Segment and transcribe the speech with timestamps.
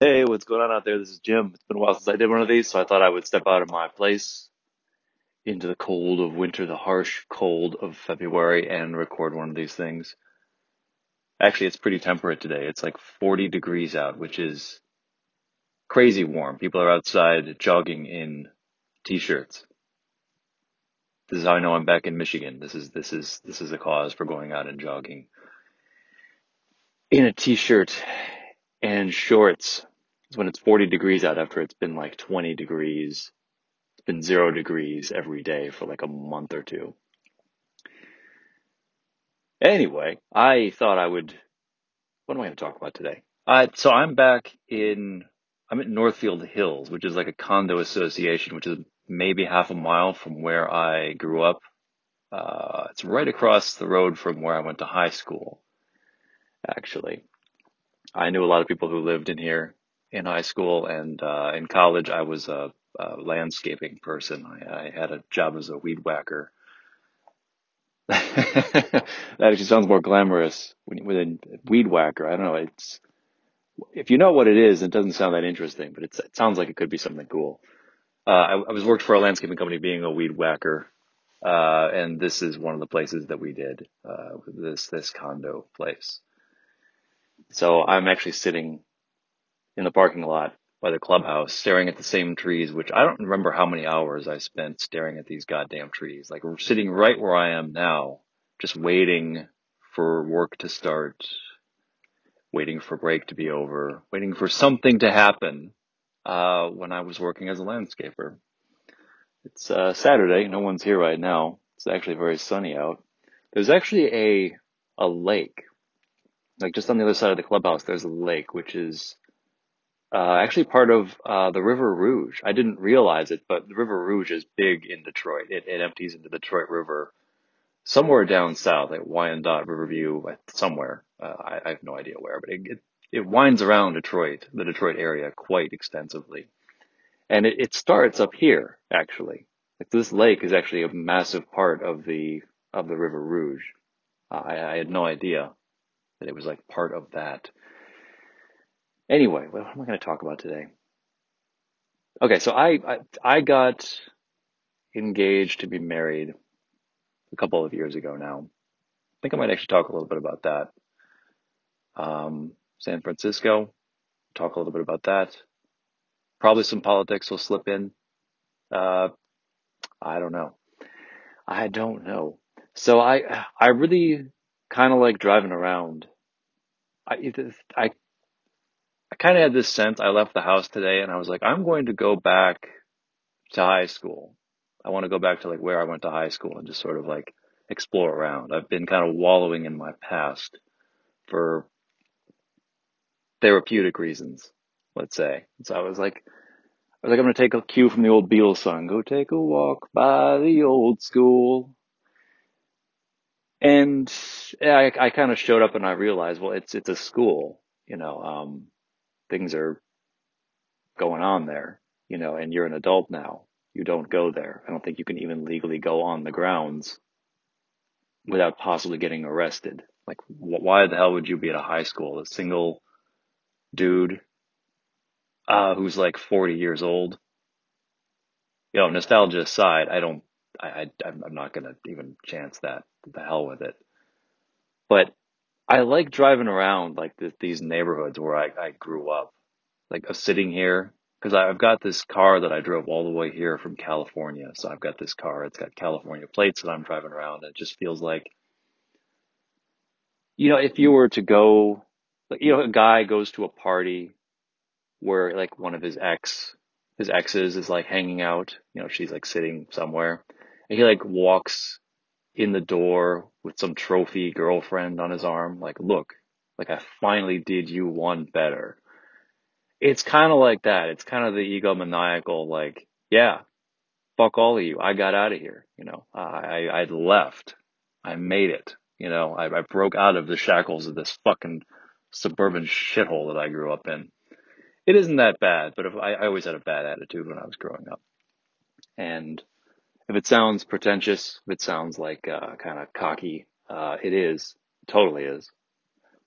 [0.00, 0.98] Hey, what's going on out there?
[0.98, 1.52] This is Jim.
[1.54, 3.26] It's been a while since I did one of these, so I thought I would
[3.26, 4.48] step out of my place
[5.46, 9.72] into the cold of winter, the harsh cold of February, and record one of these
[9.72, 10.16] things.
[11.40, 12.66] Actually, it's pretty temperate today.
[12.66, 14.80] It's like 40 degrees out, which is
[15.86, 16.58] crazy warm.
[16.58, 18.48] People are outside jogging in
[19.04, 19.64] t-shirts.
[21.28, 22.58] This is how I know I'm back in Michigan.
[22.58, 25.28] This is this is this is a cause for going out and jogging
[27.12, 27.96] in a t-shirt
[28.84, 29.86] and shorts.
[30.28, 33.32] It's when it's 40 degrees out after it's been like 20 degrees
[33.96, 36.94] It's been zero degrees every day for like a month or two.
[39.62, 41.34] Anyway, I thought I would.
[42.26, 43.22] What am I going to talk about today?
[43.46, 45.24] Uh, so I'm back in.
[45.70, 48.78] I'm at Northfield Hills, which is like a condo association, which is
[49.08, 51.60] maybe half a mile from where I grew up.
[52.30, 55.62] Uh, it's right across the road from where I went to high school,
[56.68, 57.24] actually.
[58.14, 59.74] I knew a lot of people who lived in here
[60.12, 62.10] in high school and uh, in college.
[62.10, 64.46] I was a, a landscaping person.
[64.46, 66.52] I, I had a job as a weed whacker
[68.08, 69.06] that
[69.40, 72.28] actually sounds more glamorous when with a weed whacker.
[72.28, 72.54] I don't know.
[72.56, 73.00] It's
[73.94, 76.68] if you know what it is, it doesn't sound that interesting, but it sounds like
[76.68, 77.60] it could be something cool.
[78.26, 80.86] Uh, I, I was worked for a landscaping company being a weed whacker,
[81.44, 85.64] uh, and this is one of the places that we did uh, this this condo
[85.74, 86.20] place.
[87.50, 88.80] So I'm actually sitting
[89.76, 93.20] in the parking lot by the clubhouse, staring at the same trees, which I don't
[93.20, 96.28] remember how many hours I spent staring at these goddamn trees.
[96.30, 98.20] Like sitting right where I am now,
[98.60, 99.48] just waiting
[99.94, 101.24] for work to start,
[102.52, 105.72] waiting for break to be over, waiting for something to happen.
[106.26, 108.36] Uh, when I was working as a landscaper,
[109.44, 110.48] it's uh, Saturday.
[110.48, 111.58] No one's here right now.
[111.76, 113.02] It's actually very sunny out.
[113.52, 114.56] There's actually a
[114.96, 115.64] a lake,
[116.60, 117.82] like just on the other side of the clubhouse.
[117.82, 119.16] There's a lake, which is
[120.14, 122.40] uh, actually part of uh, the River Rouge.
[122.44, 125.46] I didn't realize it, but the River Rouge is big in Detroit.
[125.50, 127.12] It, it empties into the Detroit River
[127.84, 131.04] somewhere down south, like Wyandotte, Riverview, somewhere.
[131.22, 132.78] Uh, I, I have no idea where, but it, it,
[133.12, 136.46] it winds around Detroit, the Detroit area, quite extensively.
[137.28, 139.46] And it, it starts up here, actually.
[139.80, 142.42] Like this lake is actually a massive part of the
[142.72, 143.62] of the River Rouge.
[144.30, 145.50] I, I had no idea
[146.28, 147.50] it was like part of that.
[149.08, 150.66] Anyway, what am I going to talk about today?
[152.22, 153.98] Okay, so I, I I got
[154.94, 156.34] engaged to be married
[157.32, 158.46] a couple of years ago now.
[158.46, 160.68] I think I might actually talk a little bit about that.
[161.96, 163.72] Um, San Francisco,
[164.34, 165.36] talk a little bit about that.
[166.40, 167.90] Probably some politics will slip in.
[168.70, 169.08] Uh,
[170.00, 170.54] I don't know.
[171.46, 172.38] I don't know.
[172.74, 174.26] So I I really
[174.70, 176.06] kind of like driving around.
[177.06, 177.16] I
[177.76, 177.90] I
[179.12, 180.00] I kind of had this sense.
[180.00, 182.66] I left the house today and I was like, I'm going to go back
[183.52, 184.34] to high school.
[184.84, 186.80] I want to go back to like where I went to high school and just
[186.80, 187.32] sort of like
[187.68, 188.52] explore around.
[188.52, 190.58] I've been kind of wallowing in my past
[191.28, 191.66] for
[193.40, 194.50] therapeutic reasons,
[194.96, 195.44] let's say.
[195.64, 198.08] So I was like, I was like, I'm going to take a cue from the
[198.08, 201.74] old Beatles song, go take a walk by the old school.
[203.64, 204.12] And
[204.60, 207.96] I, I kind of showed up and I realized, well, it's, it's a school, you
[207.96, 208.66] know, um,
[209.30, 209.80] things are
[210.98, 211.80] going on there,
[212.10, 213.44] you know, and you're an adult now.
[213.72, 214.62] You don't go there.
[214.68, 216.98] I don't think you can even legally go on the grounds
[218.26, 219.82] without possibly getting arrested.
[220.06, 222.20] Like, why the hell would you be at a high school?
[222.20, 222.82] A single
[223.74, 224.20] dude
[225.48, 227.18] uh, who's like 40 years old.
[228.74, 230.22] You know, nostalgia aside, I don't,
[230.60, 232.84] I, I I'm not gonna even chance that.
[233.12, 233.74] The hell with it.
[234.88, 235.14] But
[235.68, 239.32] I like driving around like the, these neighborhoods where I, I grew up,
[239.90, 243.32] like uh, sitting here because I've got this car that I drove all the way
[243.32, 244.48] here from California.
[244.56, 245.44] So I've got this car.
[245.44, 247.44] It's got California plates that I'm driving around.
[247.44, 248.24] It just feels like
[250.36, 251.84] You know, if you were to go,
[252.30, 254.14] like, you know, a guy goes to a party
[255.00, 256.56] where like one of his ex,
[256.98, 260.24] his exes is like hanging out, you know, she's like sitting somewhere
[260.74, 261.78] he like walks
[262.34, 266.14] in the door with some trophy girlfriend on his arm, like, look,
[266.58, 268.78] like I finally did you one better.
[269.80, 270.88] It's kind of like that.
[270.88, 273.40] It's kind of the egomaniacal, like, yeah,
[274.16, 274.78] fuck all of you.
[274.80, 275.66] I got out of here.
[275.76, 277.54] You know, I, I left.
[278.04, 278.74] I made it.
[278.98, 281.62] You know, I, I broke out of the shackles of this fucking
[282.12, 284.08] suburban shithole that I grew up in.
[284.86, 287.46] It isn't that bad, but if I, I always had a bad attitude when I
[287.46, 288.00] was growing up.
[288.96, 289.42] And
[290.08, 294.54] if it sounds pretentious, if it sounds like uh, kind of cocky, uh, it is,
[294.86, 295.50] totally is.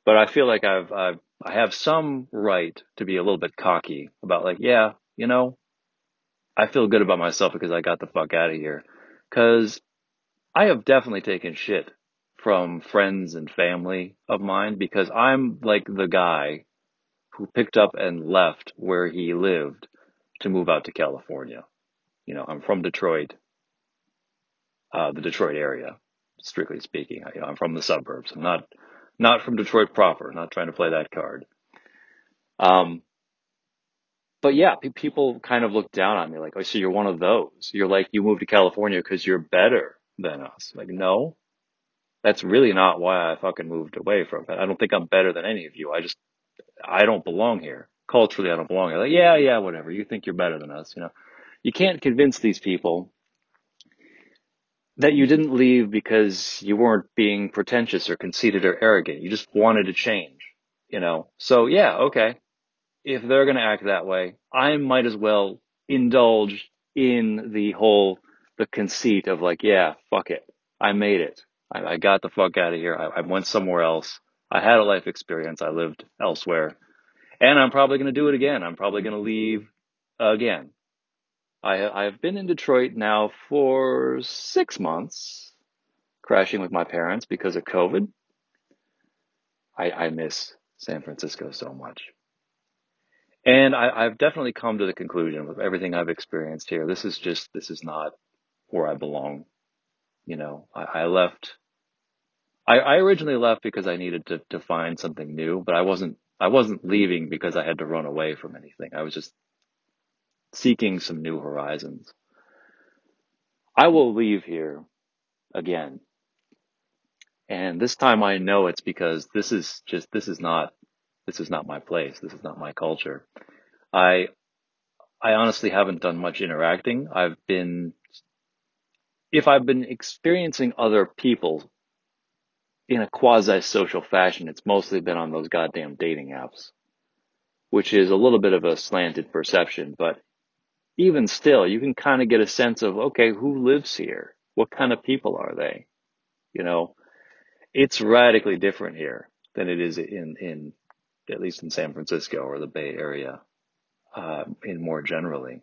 [0.05, 3.55] But I feel like I've I've I have some right to be a little bit
[3.55, 5.57] cocky about like, yeah, you know,
[6.55, 8.83] I feel good about myself because I got the fuck out of here.
[9.31, 9.79] Cause
[10.55, 11.91] I have definitely taken shit
[12.37, 16.65] from friends and family of mine because I'm like the guy
[17.33, 19.87] who picked up and left where he lived
[20.39, 21.63] to move out to California.
[22.25, 23.35] You know, I'm from Detroit,
[24.93, 25.97] uh, the Detroit area,
[26.41, 27.23] strictly speaking.
[27.25, 28.31] I, you know, I'm from the suburbs.
[28.35, 28.65] I'm not,
[29.19, 31.45] not from Detroit proper, not trying to play that card.
[32.59, 33.01] Um,
[34.41, 37.07] but yeah, pe- people kind of look down on me like, oh, so you're one
[37.07, 37.71] of those.
[37.73, 40.71] You're like, you moved to California because you're better than us.
[40.75, 41.35] Like, no,
[42.23, 44.57] that's really not why I fucking moved away from it.
[44.59, 45.91] I don't think I'm better than any of you.
[45.91, 46.17] I just,
[46.83, 47.89] I don't belong here.
[48.09, 48.99] Culturally, I don't belong here.
[48.99, 49.91] Like, yeah, yeah, whatever.
[49.91, 51.09] You think you're better than us, you know?
[51.63, 53.11] You can't convince these people
[54.97, 59.21] that you didn't leave because you weren't being pretentious or conceited or arrogant.
[59.21, 60.39] You just wanted to change,
[60.89, 61.29] you know?
[61.37, 62.37] So yeah, okay
[63.07, 68.19] if they're going to act that way, I might as well indulge in the whole,
[68.57, 70.43] the conceit of like, yeah, fuck it.
[70.81, 71.39] I made it.
[71.73, 72.97] I, I got the fuck out of here.
[72.97, 74.19] I, I went somewhere else.
[74.51, 75.61] I had a life experience.
[75.61, 76.75] I lived elsewhere
[77.39, 78.61] and I'm probably going to do it again.
[78.61, 79.69] I'm probably going to leave
[80.19, 80.71] again.
[81.63, 85.53] I, I've been in Detroit now for six months,
[86.21, 88.07] crashing with my parents because of COVID.
[89.77, 92.03] I, I miss San Francisco so much.
[93.45, 96.85] And I, I've definitely come to the conclusion with everything I've experienced here.
[96.85, 98.11] This is just, this is not
[98.67, 99.45] where I belong.
[100.25, 101.53] You know, I, I left,
[102.67, 106.17] I, I originally left because I needed to, to find something new, but I wasn't,
[106.39, 108.91] I wasn't leaving because I had to run away from anything.
[108.93, 109.31] I was just
[110.53, 112.11] seeking some new horizons.
[113.75, 114.83] I will leave here
[115.53, 115.99] again.
[117.49, 120.73] And this time I know it's because this is just, this is not,
[121.25, 122.19] this is not my place.
[122.19, 123.25] This is not my culture.
[123.93, 124.27] I
[125.21, 127.07] I honestly haven't done much interacting.
[127.11, 127.93] I've been,
[129.31, 131.69] if I've been experiencing other people
[132.87, 136.71] in a quasi social fashion, it's mostly been on those goddamn dating apps,
[137.71, 140.21] which is a little bit of a slanted perception, but
[140.97, 144.35] even still, you can kind of get a sense of, okay, who lives here?
[144.55, 145.85] What kind of people are they?
[146.53, 146.95] You know,
[147.73, 150.73] it's radically different here than it is in, in,
[151.29, 153.41] at least in San Francisco or the Bay Area,
[154.15, 155.61] uh, in more generally.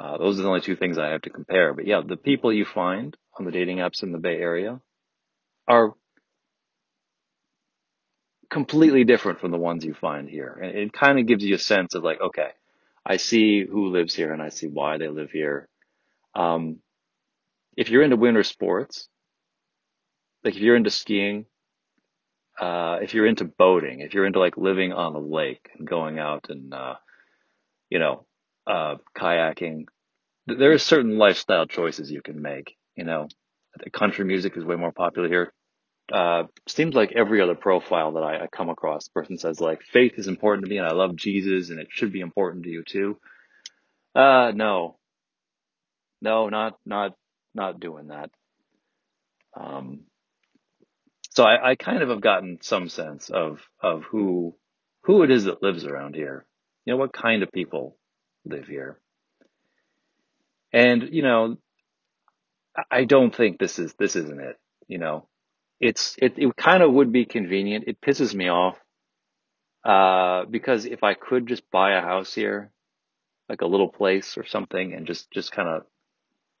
[0.00, 1.72] Uh, those are the only two things I have to compare.
[1.72, 4.80] But yeah, the people you find on the dating apps in the Bay Area
[5.68, 5.94] are
[8.50, 10.58] completely different from the ones you find here.
[10.60, 12.50] And it kind of gives you a sense of like, okay,
[13.06, 15.68] I see who lives here and I see why they live here.
[16.34, 16.78] Um,
[17.76, 19.08] if you're into winter sports,
[20.42, 21.46] like if you're into skiing,
[22.58, 26.18] uh, if you're into boating, if you're into like living on a lake and going
[26.18, 26.94] out and, uh,
[27.90, 28.26] you know,
[28.66, 29.84] uh, kayaking,
[30.46, 32.76] there are certain lifestyle choices you can make.
[32.96, 33.28] You know,
[33.92, 35.52] country music is way more popular here.
[36.12, 40.12] Uh, seems like every other profile that I, I come across, person says like faith
[40.16, 42.84] is important to me and I love Jesus and it should be important to you
[42.84, 43.18] too.
[44.14, 44.98] Uh, no,
[46.20, 47.14] no, not, not,
[47.54, 48.30] not doing that.
[49.58, 50.00] Um,
[51.30, 54.54] so I, I kind of have gotten some sense of, of who,
[55.04, 56.44] who it is that lives around here.
[56.84, 57.96] You know, what kind of people
[58.44, 58.98] live here.
[60.72, 61.56] And, you know,
[62.90, 64.56] I don't think this is, this isn't it.
[64.86, 65.28] You know,
[65.84, 67.84] it's, it, it kind of would be convenient.
[67.86, 68.76] It pisses me off.
[69.84, 72.70] Uh, because if I could just buy a house here,
[73.48, 75.84] like a little place or something and just, just kind of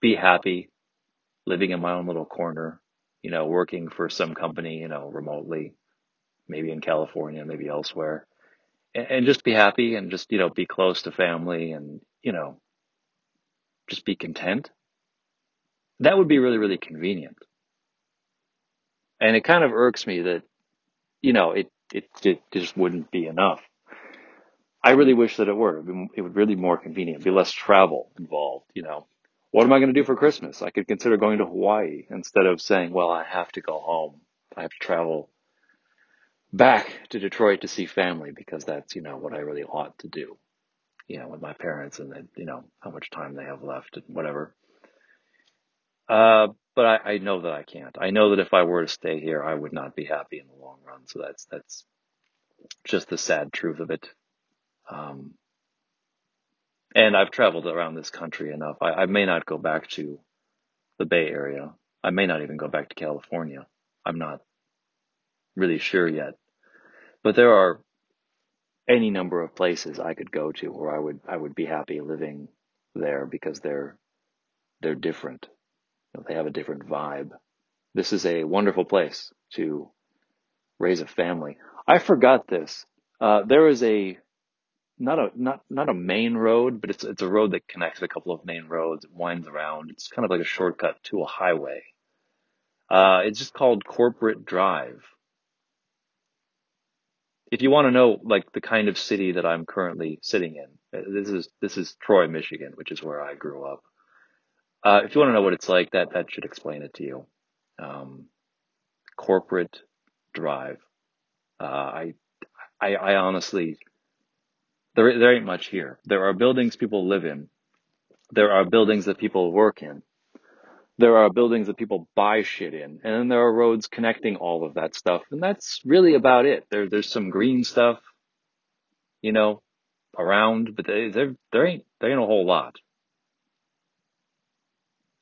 [0.00, 0.70] be happy
[1.46, 2.80] living in my own little corner,
[3.22, 5.72] you know, working for some company, you know, remotely,
[6.46, 8.26] maybe in California, maybe elsewhere
[8.94, 12.32] and, and just be happy and just, you know, be close to family and, you
[12.32, 12.58] know,
[13.88, 14.70] just be content.
[16.00, 17.38] That would be really, really convenient.
[19.20, 20.42] And it kind of irks me that,
[21.22, 23.62] you know, it, it, it just wouldn't be enough.
[24.82, 25.82] I really wish that it were.
[26.14, 29.06] It would really be more convenient, be less travel involved, you know.
[29.50, 30.62] What am I going to do for Christmas?
[30.62, 34.20] I could consider going to Hawaii instead of saying, well, I have to go home.
[34.56, 35.30] I have to travel
[36.52, 40.08] back to Detroit to see family because that's, you know, what I really ought to
[40.08, 40.36] do,
[41.06, 44.14] you know, with my parents and you know, how much time they have left and
[44.14, 44.54] whatever.
[46.08, 47.96] Uh, but I, I know that I can't.
[48.00, 50.46] I know that if I were to stay here, I would not be happy in
[50.46, 51.06] the long run.
[51.06, 51.84] So that's, that's
[52.84, 54.08] just the sad truth of it.
[54.90, 55.34] Um,
[56.94, 58.76] and I've traveled around this country enough.
[58.80, 60.20] I, I may not go back to
[60.98, 61.72] the Bay Area.
[62.02, 63.66] I may not even go back to California.
[64.04, 64.40] I'm not
[65.56, 66.34] really sure yet.
[67.22, 67.80] But there are
[68.88, 72.00] any number of places I could go to where I would I would be happy
[72.00, 72.48] living
[72.94, 73.96] there because they're
[74.82, 75.48] they're different.
[76.14, 77.30] Know, they have a different vibe.
[77.94, 79.90] This is a wonderful place to
[80.78, 81.56] raise a family.
[81.86, 82.84] I forgot this.
[83.20, 84.18] Uh, there is a
[84.98, 88.08] not a not not a main road, but it's it's a road that connects a
[88.08, 89.04] couple of main roads.
[89.04, 89.90] It winds around.
[89.90, 91.82] It's kind of like a shortcut to a highway.
[92.90, 95.02] Uh, it's just called Corporate Drive.
[97.50, 100.98] If you want to know like the kind of city that I'm currently sitting in,
[100.98, 103.82] uh, this is this is Troy, Michigan, which is where I grew up.
[104.84, 107.04] Uh, if you want to know what it's like, that that should explain it to
[107.04, 107.26] you.
[107.78, 108.26] Um,
[109.16, 109.78] corporate
[110.34, 110.78] Drive.
[111.60, 112.14] Uh, I,
[112.80, 113.78] I I honestly
[114.96, 115.98] there there ain't much here.
[116.04, 117.48] There are buildings people live in.
[118.32, 120.02] There are buildings that people work in.
[120.98, 124.64] There are buildings that people buy shit in, and then there are roads connecting all
[124.64, 126.66] of that stuff, and that's really about it.
[126.70, 128.00] There there's some green stuff,
[129.22, 129.62] you know,
[130.18, 132.76] around, but they, there there ain't there ain't a whole lot.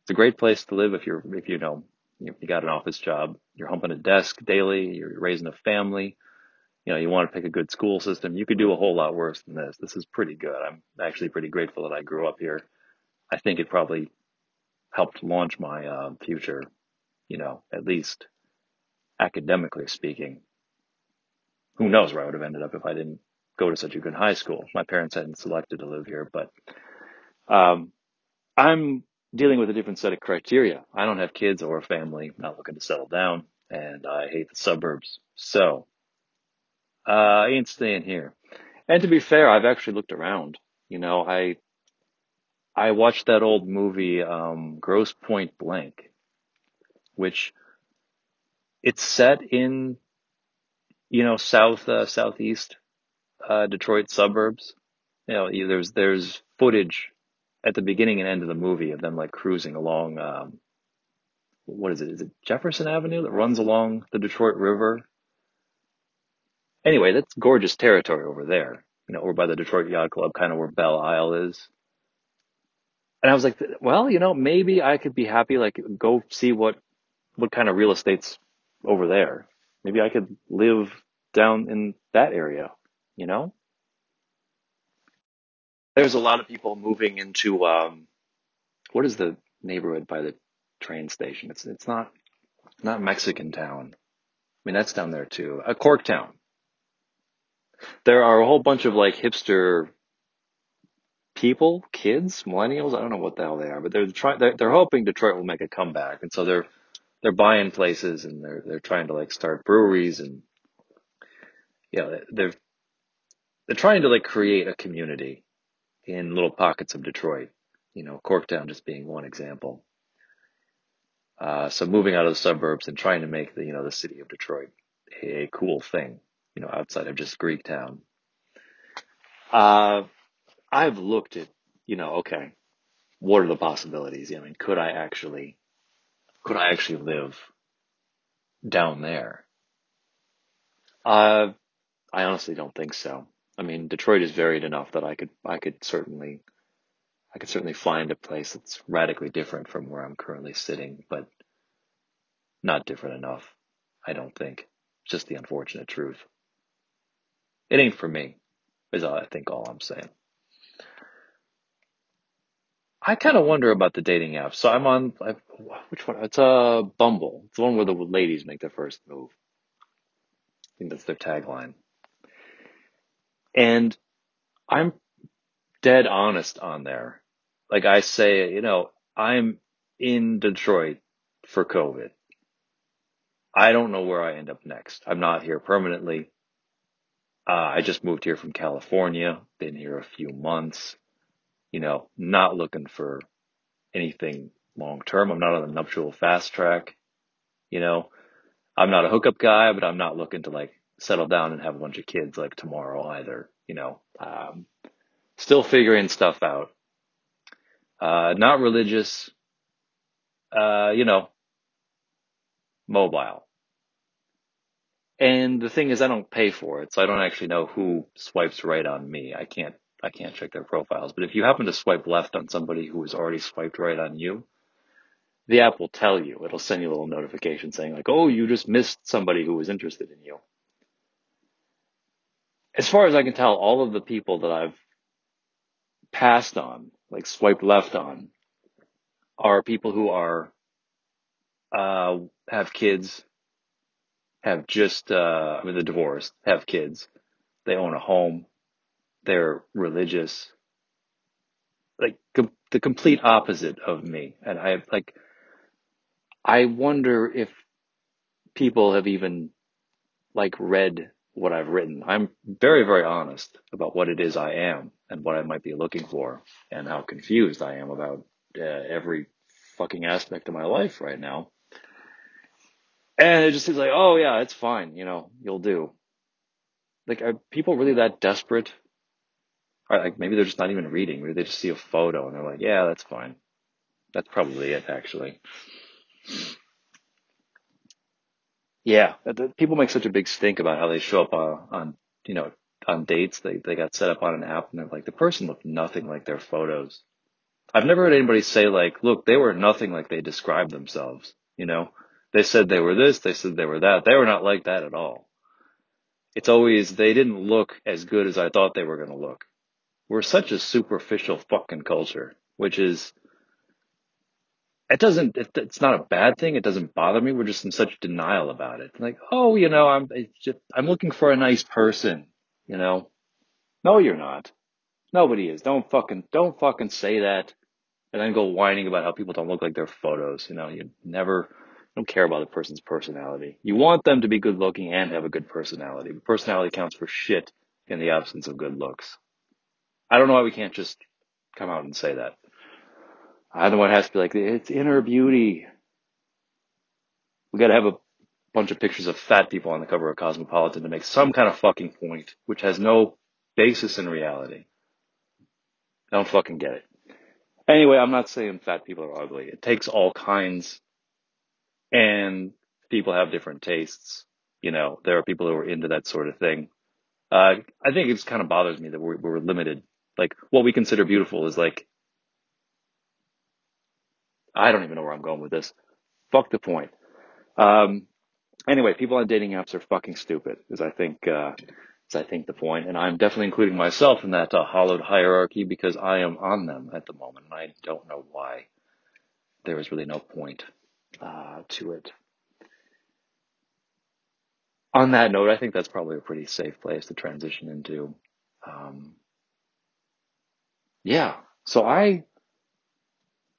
[0.05, 1.85] It's a great place to live if you're if you know
[2.19, 6.17] you, you got an office job, you're humping a desk daily, you're raising a family,
[6.85, 8.37] you know, you want to pick a good school system.
[8.37, 9.77] You could do a whole lot worse than this.
[9.79, 10.57] This is pretty good.
[10.57, 12.61] I'm actually pretty grateful that I grew up here.
[13.33, 14.11] I think it probably
[14.93, 16.65] helped launch my uh, future,
[17.29, 18.27] you know, at least
[19.21, 20.41] academically speaking.
[21.77, 23.21] Who knows where I would have ended up if I didn't
[23.59, 24.65] go to such a good high school.
[24.75, 26.51] My parents hadn't selected to live here, but
[27.49, 27.93] um,
[28.57, 30.85] I'm dealing with a different set of criteria.
[30.95, 34.49] I don't have kids or a family, not looking to settle down, and I hate
[34.51, 35.19] the suburbs.
[35.35, 35.87] So,
[37.09, 38.35] uh, I ain't staying here.
[38.89, 40.59] And to be fair, I've actually looked around.
[40.89, 41.57] You know, I
[42.75, 46.11] I watched that old movie, um, Grosse Pointe Blank,
[47.15, 47.53] which
[48.83, 49.97] it's set in,
[51.11, 52.77] you know, south, uh, southeast,
[53.47, 54.75] uh, Detroit suburbs.
[55.29, 57.11] You know, there's, there's footage
[57.65, 60.59] at the beginning and end of the movie of them like cruising along, um,
[61.67, 62.11] what is it?
[62.11, 65.03] Is it Jefferson Avenue that runs along the Detroit River?
[66.85, 68.85] Anyway, that's gorgeous territory over there.
[69.09, 71.69] You know, over by the Detroit Yacht Club, kind of where Belle Isle is.
[73.23, 76.51] And I was like, well, you know, maybe I could be happy, like go see
[76.51, 76.77] what,
[77.37, 78.39] what kind of real estate's
[78.85, 79.47] over there.
[79.85, 80.93] Maybe I could live
[81.33, 82.73] down in that area,
[83.17, 83.53] you know?
[85.95, 88.07] There's a lot of people moving into, um,
[88.93, 90.35] what is the neighborhood by the
[90.81, 91.51] train station?
[91.51, 92.11] It's, it's not,
[92.83, 93.95] not Mexican town.
[93.95, 95.61] I mean, that's down there too.
[95.67, 96.29] A uh, Corktown.
[98.05, 99.89] There are a whole bunch of like hipster
[101.35, 102.95] people, kids, millennials.
[102.95, 104.39] I don't know what the hell they are, but they're trying.
[104.39, 106.67] They're, they're hoping Detroit will make a comeback, and so they're
[107.23, 110.43] they're buying places and they're they're trying to like start breweries and
[111.91, 112.53] yeah, you know, they're
[113.67, 115.45] they're trying to like create a community
[116.05, 117.51] in little pockets of Detroit.
[117.95, 119.85] You know, Corktown just being one example.
[121.39, 123.93] Uh, so moving out of the suburbs and trying to make the you know the
[123.93, 124.71] city of Detroit
[125.23, 126.21] a, cool thing,
[126.55, 127.99] you know, outside of just Greektown.
[129.53, 130.05] Uh,
[130.71, 131.49] I've looked at,
[131.87, 132.53] you know, okay,
[133.19, 134.33] what are the possibilities?
[134.35, 135.57] I mean, could I actually,
[136.45, 137.39] could I actually live
[138.67, 139.45] down there?
[141.05, 141.49] Uh,
[142.13, 143.27] I honestly don't think so.
[143.63, 146.41] I mean, Detroit is varied enough that I could, I could certainly,
[147.33, 151.29] I could certainly find a place that's radically different from where I'm currently sitting, but
[152.61, 153.55] not different enough.
[154.05, 154.67] I don't think.
[155.05, 156.19] It's just the unfortunate truth.
[157.71, 158.35] It ain't for me,
[158.93, 160.09] is all I think all I'm saying.
[163.01, 164.57] I kind of wonder about the dating apps.
[164.57, 165.37] So I'm on I,
[165.91, 166.17] which one?
[166.25, 167.43] It's a uh, Bumble.
[167.47, 169.31] It's the one where the ladies make their first move.
[170.65, 171.75] I think that's their tagline.
[173.55, 173.97] And
[174.69, 174.93] I'm
[175.83, 177.23] dead honest on there.
[177.71, 179.59] Like I say, you know, I'm
[179.99, 180.99] in Detroit
[181.47, 182.11] for COVID.
[183.55, 185.03] I don't know where I end up next.
[185.07, 186.31] I'm not here permanently.
[187.49, 190.97] Uh, I just moved here from California, been here a few months
[191.73, 193.21] you know, not looking for
[193.95, 195.31] anything long term.
[195.31, 196.95] I'm not on the nuptial fast track.
[197.71, 198.11] You know,
[198.77, 201.77] I'm not a hookup guy, but I'm not looking to like settle down and have
[201.77, 203.51] a bunch of kids like tomorrow either.
[203.67, 204.67] You know, um,
[205.37, 206.71] still figuring stuff out.
[208.01, 209.31] Uh, not religious.
[210.51, 211.29] Uh, you know,
[212.89, 213.47] mobile.
[215.19, 218.07] And the thing is, I don't pay for it, so I don't actually know who
[218.17, 219.35] swipes right on me.
[219.39, 221.13] I can't I can't check their profiles.
[221.13, 224.19] But if you happen to swipe left on somebody who has already swiped right on
[224.19, 224.45] you,
[225.47, 226.45] the app will tell you.
[226.45, 229.69] It'll send you a little notification saying like, "Oh, you just missed somebody who was
[229.69, 230.39] interested in you."
[232.75, 234.75] As far as I can tell, all of the people that I've
[236.13, 238.29] passed on, like swiped left on,
[239.39, 240.53] are people who are
[241.77, 243.25] uh, have kids,
[244.43, 247.09] have just uh, I mean, they're divorced, have kids,
[247.67, 248.47] they own a home,
[249.25, 250.51] they're religious,
[251.99, 254.35] like com- the complete opposite of me.
[254.45, 255.15] And I like,
[256.45, 257.49] I wonder if
[258.55, 259.51] people have even
[260.35, 262.03] like read what I've written.
[262.07, 265.75] I'm very, very honest about what it is I am and what I might be
[265.75, 268.25] looking for and how confused I am about
[268.59, 269.27] uh, every
[269.79, 271.49] fucking aspect of my life right now.
[273.19, 274.97] And it just seems like, oh yeah, it's fine.
[274.97, 275.93] You know, you'll do.
[277.07, 278.73] Like, are people really that desperate?
[279.91, 281.21] Or like, maybe they're just not even reading.
[281.23, 283.37] Maybe they just see a photo and they're like, yeah, that's fine.
[284.15, 285.41] That's probably it, actually.
[288.85, 289.15] Yeah,
[289.57, 291.95] people make such a big stink about how they show up on, on
[292.27, 292.51] you know,
[292.87, 293.41] on dates.
[293.41, 296.09] They they got set up on an app and they're like, the person looked nothing
[296.09, 297.01] like their photos.
[297.73, 301.33] I've never heard anybody say like, look, they were nothing like they described themselves.
[301.57, 301.91] You know,
[302.33, 304.05] they said they were this, they said they were that.
[304.05, 305.29] They were not like that at all.
[306.35, 309.45] It's always they didn't look as good as I thought they were going to look.
[310.09, 313.13] We're such a superficial fucking culture, which is
[314.93, 316.57] it doesn't it, it's not a bad thing.
[316.57, 317.33] It doesn't bother me.
[317.33, 318.93] We're just in such denial about it.
[318.99, 320.09] Like oh you know i'm
[320.41, 322.27] just i'm looking for a nice person
[322.67, 323.09] you know?
[323.85, 324.53] No you're not.
[325.13, 325.63] Nobody is.
[325.63, 327.53] Don't fucking don't fucking say that.
[328.13, 330.69] And then go whining about how people don't look like their photos you know?
[330.69, 331.49] You never
[331.97, 333.59] don't care about the person's personality.
[333.63, 336.13] You want them to be good looking and have a good personality.
[336.13, 337.51] But personality counts for shit
[337.89, 339.17] in the absence of good looks.
[340.11, 340.99] I don't know why we can't just
[341.57, 342.35] come out and say that
[343.55, 345.67] I'm the one has to be like, it's inner beauty.
[347.53, 347.99] We got to have a
[348.55, 351.49] bunch of pictures of fat people on the cover of Cosmopolitan to make some kind
[351.49, 353.19] of fucking point, which has no
[353.57, 354.65] basis in reality.
[356.11, 356.85] I don't fucking get it.
[357.69, 359.45] Anyway, I'm not saying fat people are ugly.
[359.45, 360.81] It takes all kinds,
[361.93, 362.53] and
[362.91, 364.25] people have different tastes.
[364.61, 366.69] You know, there are people who are into that sort of thing.
[367.31, 369.83] Uh, I think it just kind of bothers me that we're, we're limited.
[370.19, 371.87] Like, what we consider beautiful is like
[374.55, 375.73] I don't even know where I'm going with this.
[376.31, 376.91] Fuck the point.
[377.57, 378.07] Um,
[378.69, 381.53] anyway, people on dating apps are fucking stupid, is I think, uh,
[382.09, 385.65] is I think the point, and I'm definitely including myself in that uh, hollowed hierarchy
[385.65, 388.67] because I am on them at the moment, and I don't know why.
[389.65, 390.65] There is really no point
[391.21, 392.11] uh, to it.
[394.95, 398.15] On that note, I think that's probably a pretty safe place to transition into.
[398.67, 399.15] Um,
[401.03, 402.25] yeah, so I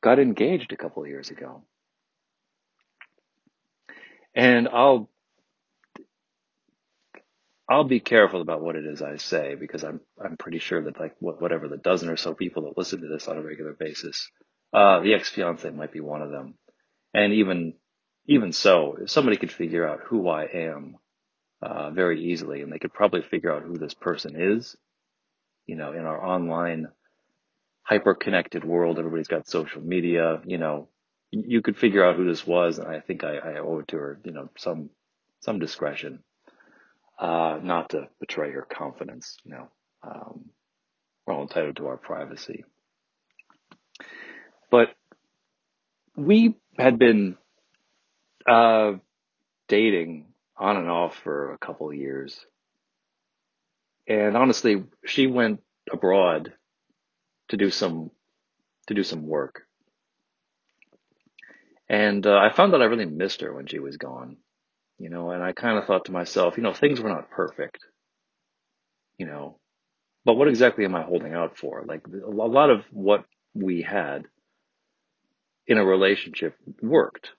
[0.03, 1.63] got engaged a couple of years ago.
[4.35, 5.09] And I'll
[7.69, 10.99] I'll be careful about what it is I say because I'm I'm pretty sure that
[10.99, 14.29] like whatever the dozen or so people that listen to this on a regular basis,
[14.73, 16.55] uh, the ex fiance might be one of them,
[17.13, 17.73] and even
[18.27, 20.97] even so, if somebody could figure out who I am
[21.61, 24.75] uh, very easily, and they could probably figure out who this person is,
[25.65, 26.87] you know, in our online
[27.83, 30.87] hyper connected world, everybody's got social media, you know,
[31.31, 33.97] you could figure out who this was, and I think I, I owe it to
[33.97, 34.89] her, you know, some
[35.41, 36.23] some discretion
[37.19, 39.37] uh, not to betray her confidence.
[39.43, 39.67] You know,
[40.03, 40.49] um,
[41.25, 42.63] we're all entitled to our privacy.
[44.69, 44.89] But
[46.15, 47.37] we had been
[48.47, 48.93] uh,
[49.67, 52.45] dating on and off for a couple of years,
[54.07, 56.53] and honestly, she went abroad
[57.53, 58.11] to do some
[58.87, 59.63] to do some work,
[61.89, 64.37] and uh, I found that I really missed her when she was gone.
[64.99, 67.79] You know, and I kind of thought to myself, you know, things were not perfect.
[69.17, 69.59] You know,
[70.25, 71.83] but what exactly am I holding out for?
[71.87, 74.25] Like a lot of what we had
[75.67, 77.31] in a relationship worked.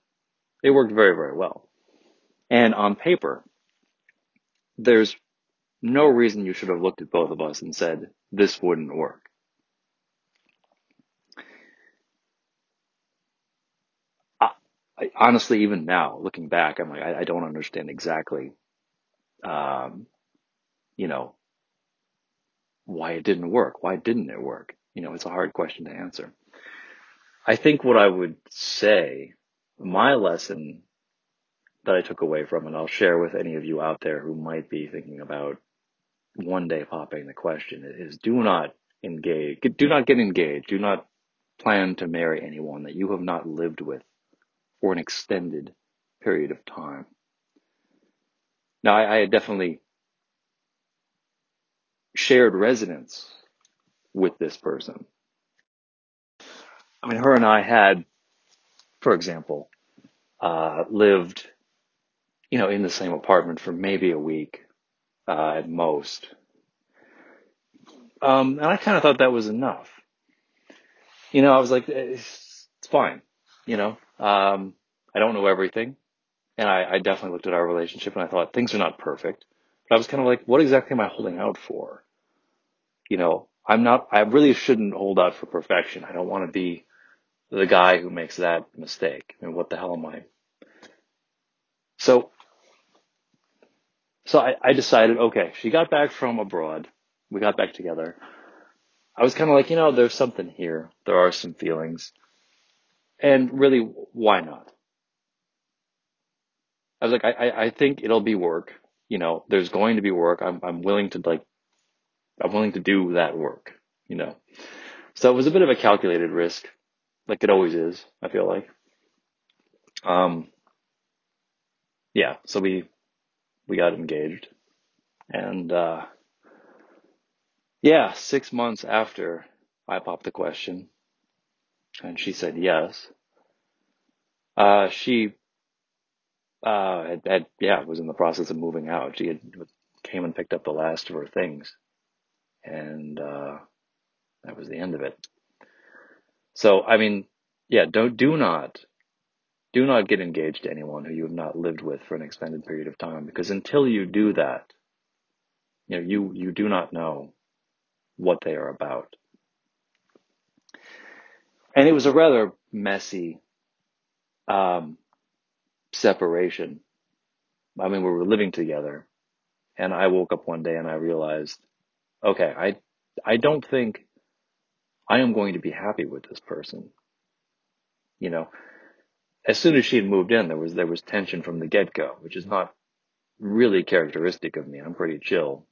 [0.63, 1.67] It worked very, very well.
[2.49, 3.43] And on paper,
[4.77, 5.15] there's
[5.81, 9.21] no reason you should have looked at both of us and said, this wouldn't work.
[14.41, 14.49] I,
[14.94, 18.51] I, honestly, even now, looking back, I'm like, I, I don't understand exactly,
[19.43, 20.07] um,
[20.97, 21.35] you know,
[22.85, 23.83] why it didn't work.
[23.83, 24.75] Why didn't it work?
[24.93, 26.33] You know, it's a hard question to answer.
[27.45, 29.33] I think what I would say,
[29.77, 30.83] my lesson
[31.85, 34.35] that I took away from, and I'll share with any of you out there who
[34.35, 35.57] might be thinking about
[36.35, 41.05] one day popping the question is do not engage, do not get engaged, do not
[41.59, 44.01] plan to marry anyone that you have not lived with
[44.85, 45.73] for an extended
[46.21, 47.07] period of time.
[48.83, 49.79] Now, I, I definitely
[52.15, 53.27] shared residence
[54.13, 55.05] with this person.
[57.01, 58.05] I mean, her and I had,
[59.01, 59.71] for example,
[60.39, 61.47] uh, lived,
[62.51, 64.65] you know, in the same apartment for maybe a week
[65.27, 66.27] uh, at most.
[68.21, 69.89] Um, and I kind of thought that was enough.
[71.31, 73.23] You know, I was like, it's, it's fine.
[73.65, 74.73] You know, um,
[75.13, 75.95] I don't know everything.
[76.57, 79.45] And I, I definitely looked at our relationship and I thought things are not perfect.
[79.89, 82.03] But I was kind of like, what exactly am I holding out for?
[83.09, 86.03] You know, I'm not, I really shouldn't hold out for perfection.
[86.03, 86.85] I don't want to be
[87.51, 89.35] the guy who makes that mistake.
[89.41, 90.23] I mean, what the hell am I?
[91.97, 92.31] So,
[94.25, 96.87] so I, I decided, okay, she got back from abroad.
[97.29, 98.15] We got back together.
[99.17, 100.89] I was kind of like, you know, there's something here.
[101.05, 102.11] There are some feelings.
[103.19, 104.71] And really, why not?
[107.01, 108.73] I was like, I, I think it'll be work.
[109.09, 110.41] You know, there's going to be work.
[110.41, 111.43] I'm, I'm willing to like,
[112.41, 113.73] I'm willing to do that work,
[114.07, 114.35] you know.
[115.15, 116.67] So it was a bit of a calculated risk,
[117.27, 118.67] like it always is, I feel like.
[120.03, 120.49] Um,
[122.13, 122.89] yeah, so we,
[123.67, 124.47] we got engaged
[125.29, 126.05] and, uh,
[127.81, 129.45] yeah, six months after
[129.87, 130.89] I popped the question
[132.03, 133.07] and she said yes,
[134.57, 135.31] uh, she
[136.65, 139.17] Uh, had, had, yeah, was in the process of moving out.
[139.17, 139.39] She had
[140.03, 141.73] came and picked up the last of her things,
[142.63, 143.59] and uh,
[144.43, 145.17] that was the end of it.
[146.55, 147.25] So, I mean,
[147.69, 148.79] yeah, don't do not
[149.73, 152.65] do not get engaged to anyone who you have not lived with for an extended
[152.65, 154.71] period of time, because until you do that,
[155.87, 157.33] you know, you you do not know
[158.17, 159.15] what they are about.
[161.75, 163.39] And it was a rather messy
[164.47, 164.97] um,
[165.93, 166.79] separation.
[167.79, 169.07] I mean, we were living together,
[169.77, 171.59] and I woke up one day and I realized,
[172.23, 172.77] okay, I
[173.25, 174.05] I don't think
[175.09, 176.89] I am going to be happy with this person.
[178.19, 178.49] You know,
[179.47, 181.93] as soon as she had moved in, there was there was tension from the get
[181.93, 182.73] go, which is not
[183.39, 184.79] really characteristic of me.
[184.79, 185.67] I'm pretty chill,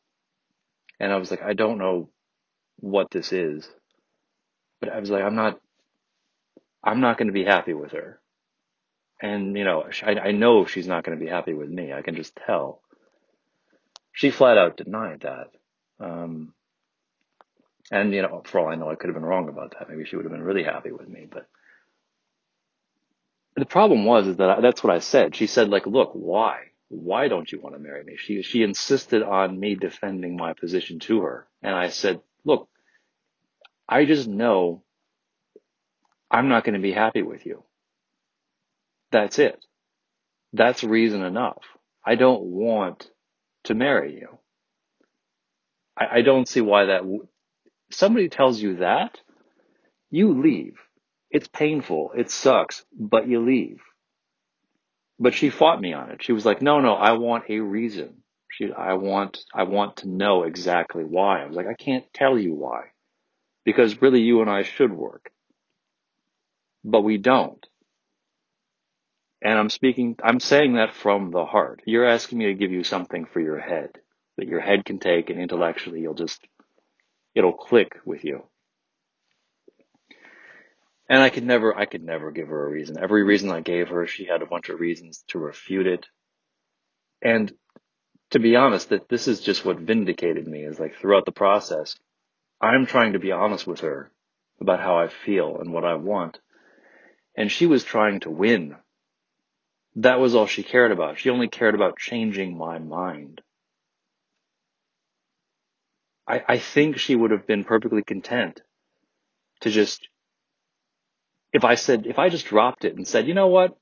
[0.99, 2.09] and I was like, I don't know
[2.79, 3.69] what this is,
[4.81, 5.59] but I was like, I'm not,
[6.83, 8.19] I'm not going to be happy with her,
[9.21, 11.93] and you know, I, I know she's not going to be happy with me.
[11.93, 12.81] I can just tell.
[14.11, 15.47] She flat out denied that.
[15.99, 16.53] Um,
[17.91, 19.89] and you know, for all I know, I could have been wrong about that.
[19.89, 21.47] Maybe she would have been really happy with me, but
[23.55, 25.35] the problem was is that I, that's what I said.
[25.35, 26.57] She said, like, look, why?
[26.89, 28.17] Why don't you want to marry me?
[28.17, 32.69] She she insisted on me defending my position to her, and I said, look,
[33.87, 34.83] I just know
[36.33, 37.63] I'm not going to be happy with you.
[39.11, 39.59] That's it.
[40.53, 41.61] That's reason enough.
[42.05, 43.09] I don't want
[43.65, 44.39] to marry you.
[45.97, 46.99] I, I don't see why that.
[46.99, 47.27] W-
[47.91, 49.19] Somebody tells you that,
[50.11, 50.77] you leave.
[51.31, 52.11] It's painful.
[52.17, 53.81] It sucks, but you leave.
[55.19, 56.23] But she fought me on it.
[56.23, 58.23] She was like, no, no, I want a reason.
[58.51, 61.43] She, I want, I want to know exactly why.
[61.43, 62.85] I was like, I can't tell you why.
[63.65, 65.31] Because really you and I should work.
[66.83, 67.65] But we don't.
[69.41, 71.81] And I'm speaking, I'm saying that from the heart.
[71.85, 73.89] You're asking me to give you something for your head
[74.37, 76.41] that your head can take and intellectually you'll just,
[77.35, 78.43] it'll click with you.
[81.09, 82.97] And I could never, I could never give her a reason.
[82.97, 86.05] Every reason I gave her, she had a bunch of reasons to refute it.
[87.21, 87.51] And
[88.31, 91.95] to be honest, that this is just what vindicated me is like throughout the process,
[92.61, 94.09] I'm trying to be honest with her
[94.61, 96.39] about how I feel and what I want.
[97.35, 98.75] And she was trying to win.
[99.95, 101.19] That was all she cared about.
[101.19, 103.41] She only cared about changing my mind.
[106.27, 108.61] I, I think she would have been perfectly content
[109.61, 110.07] to just,
[111.51, 113.77] if I said, if I just dropped it and said, you know what?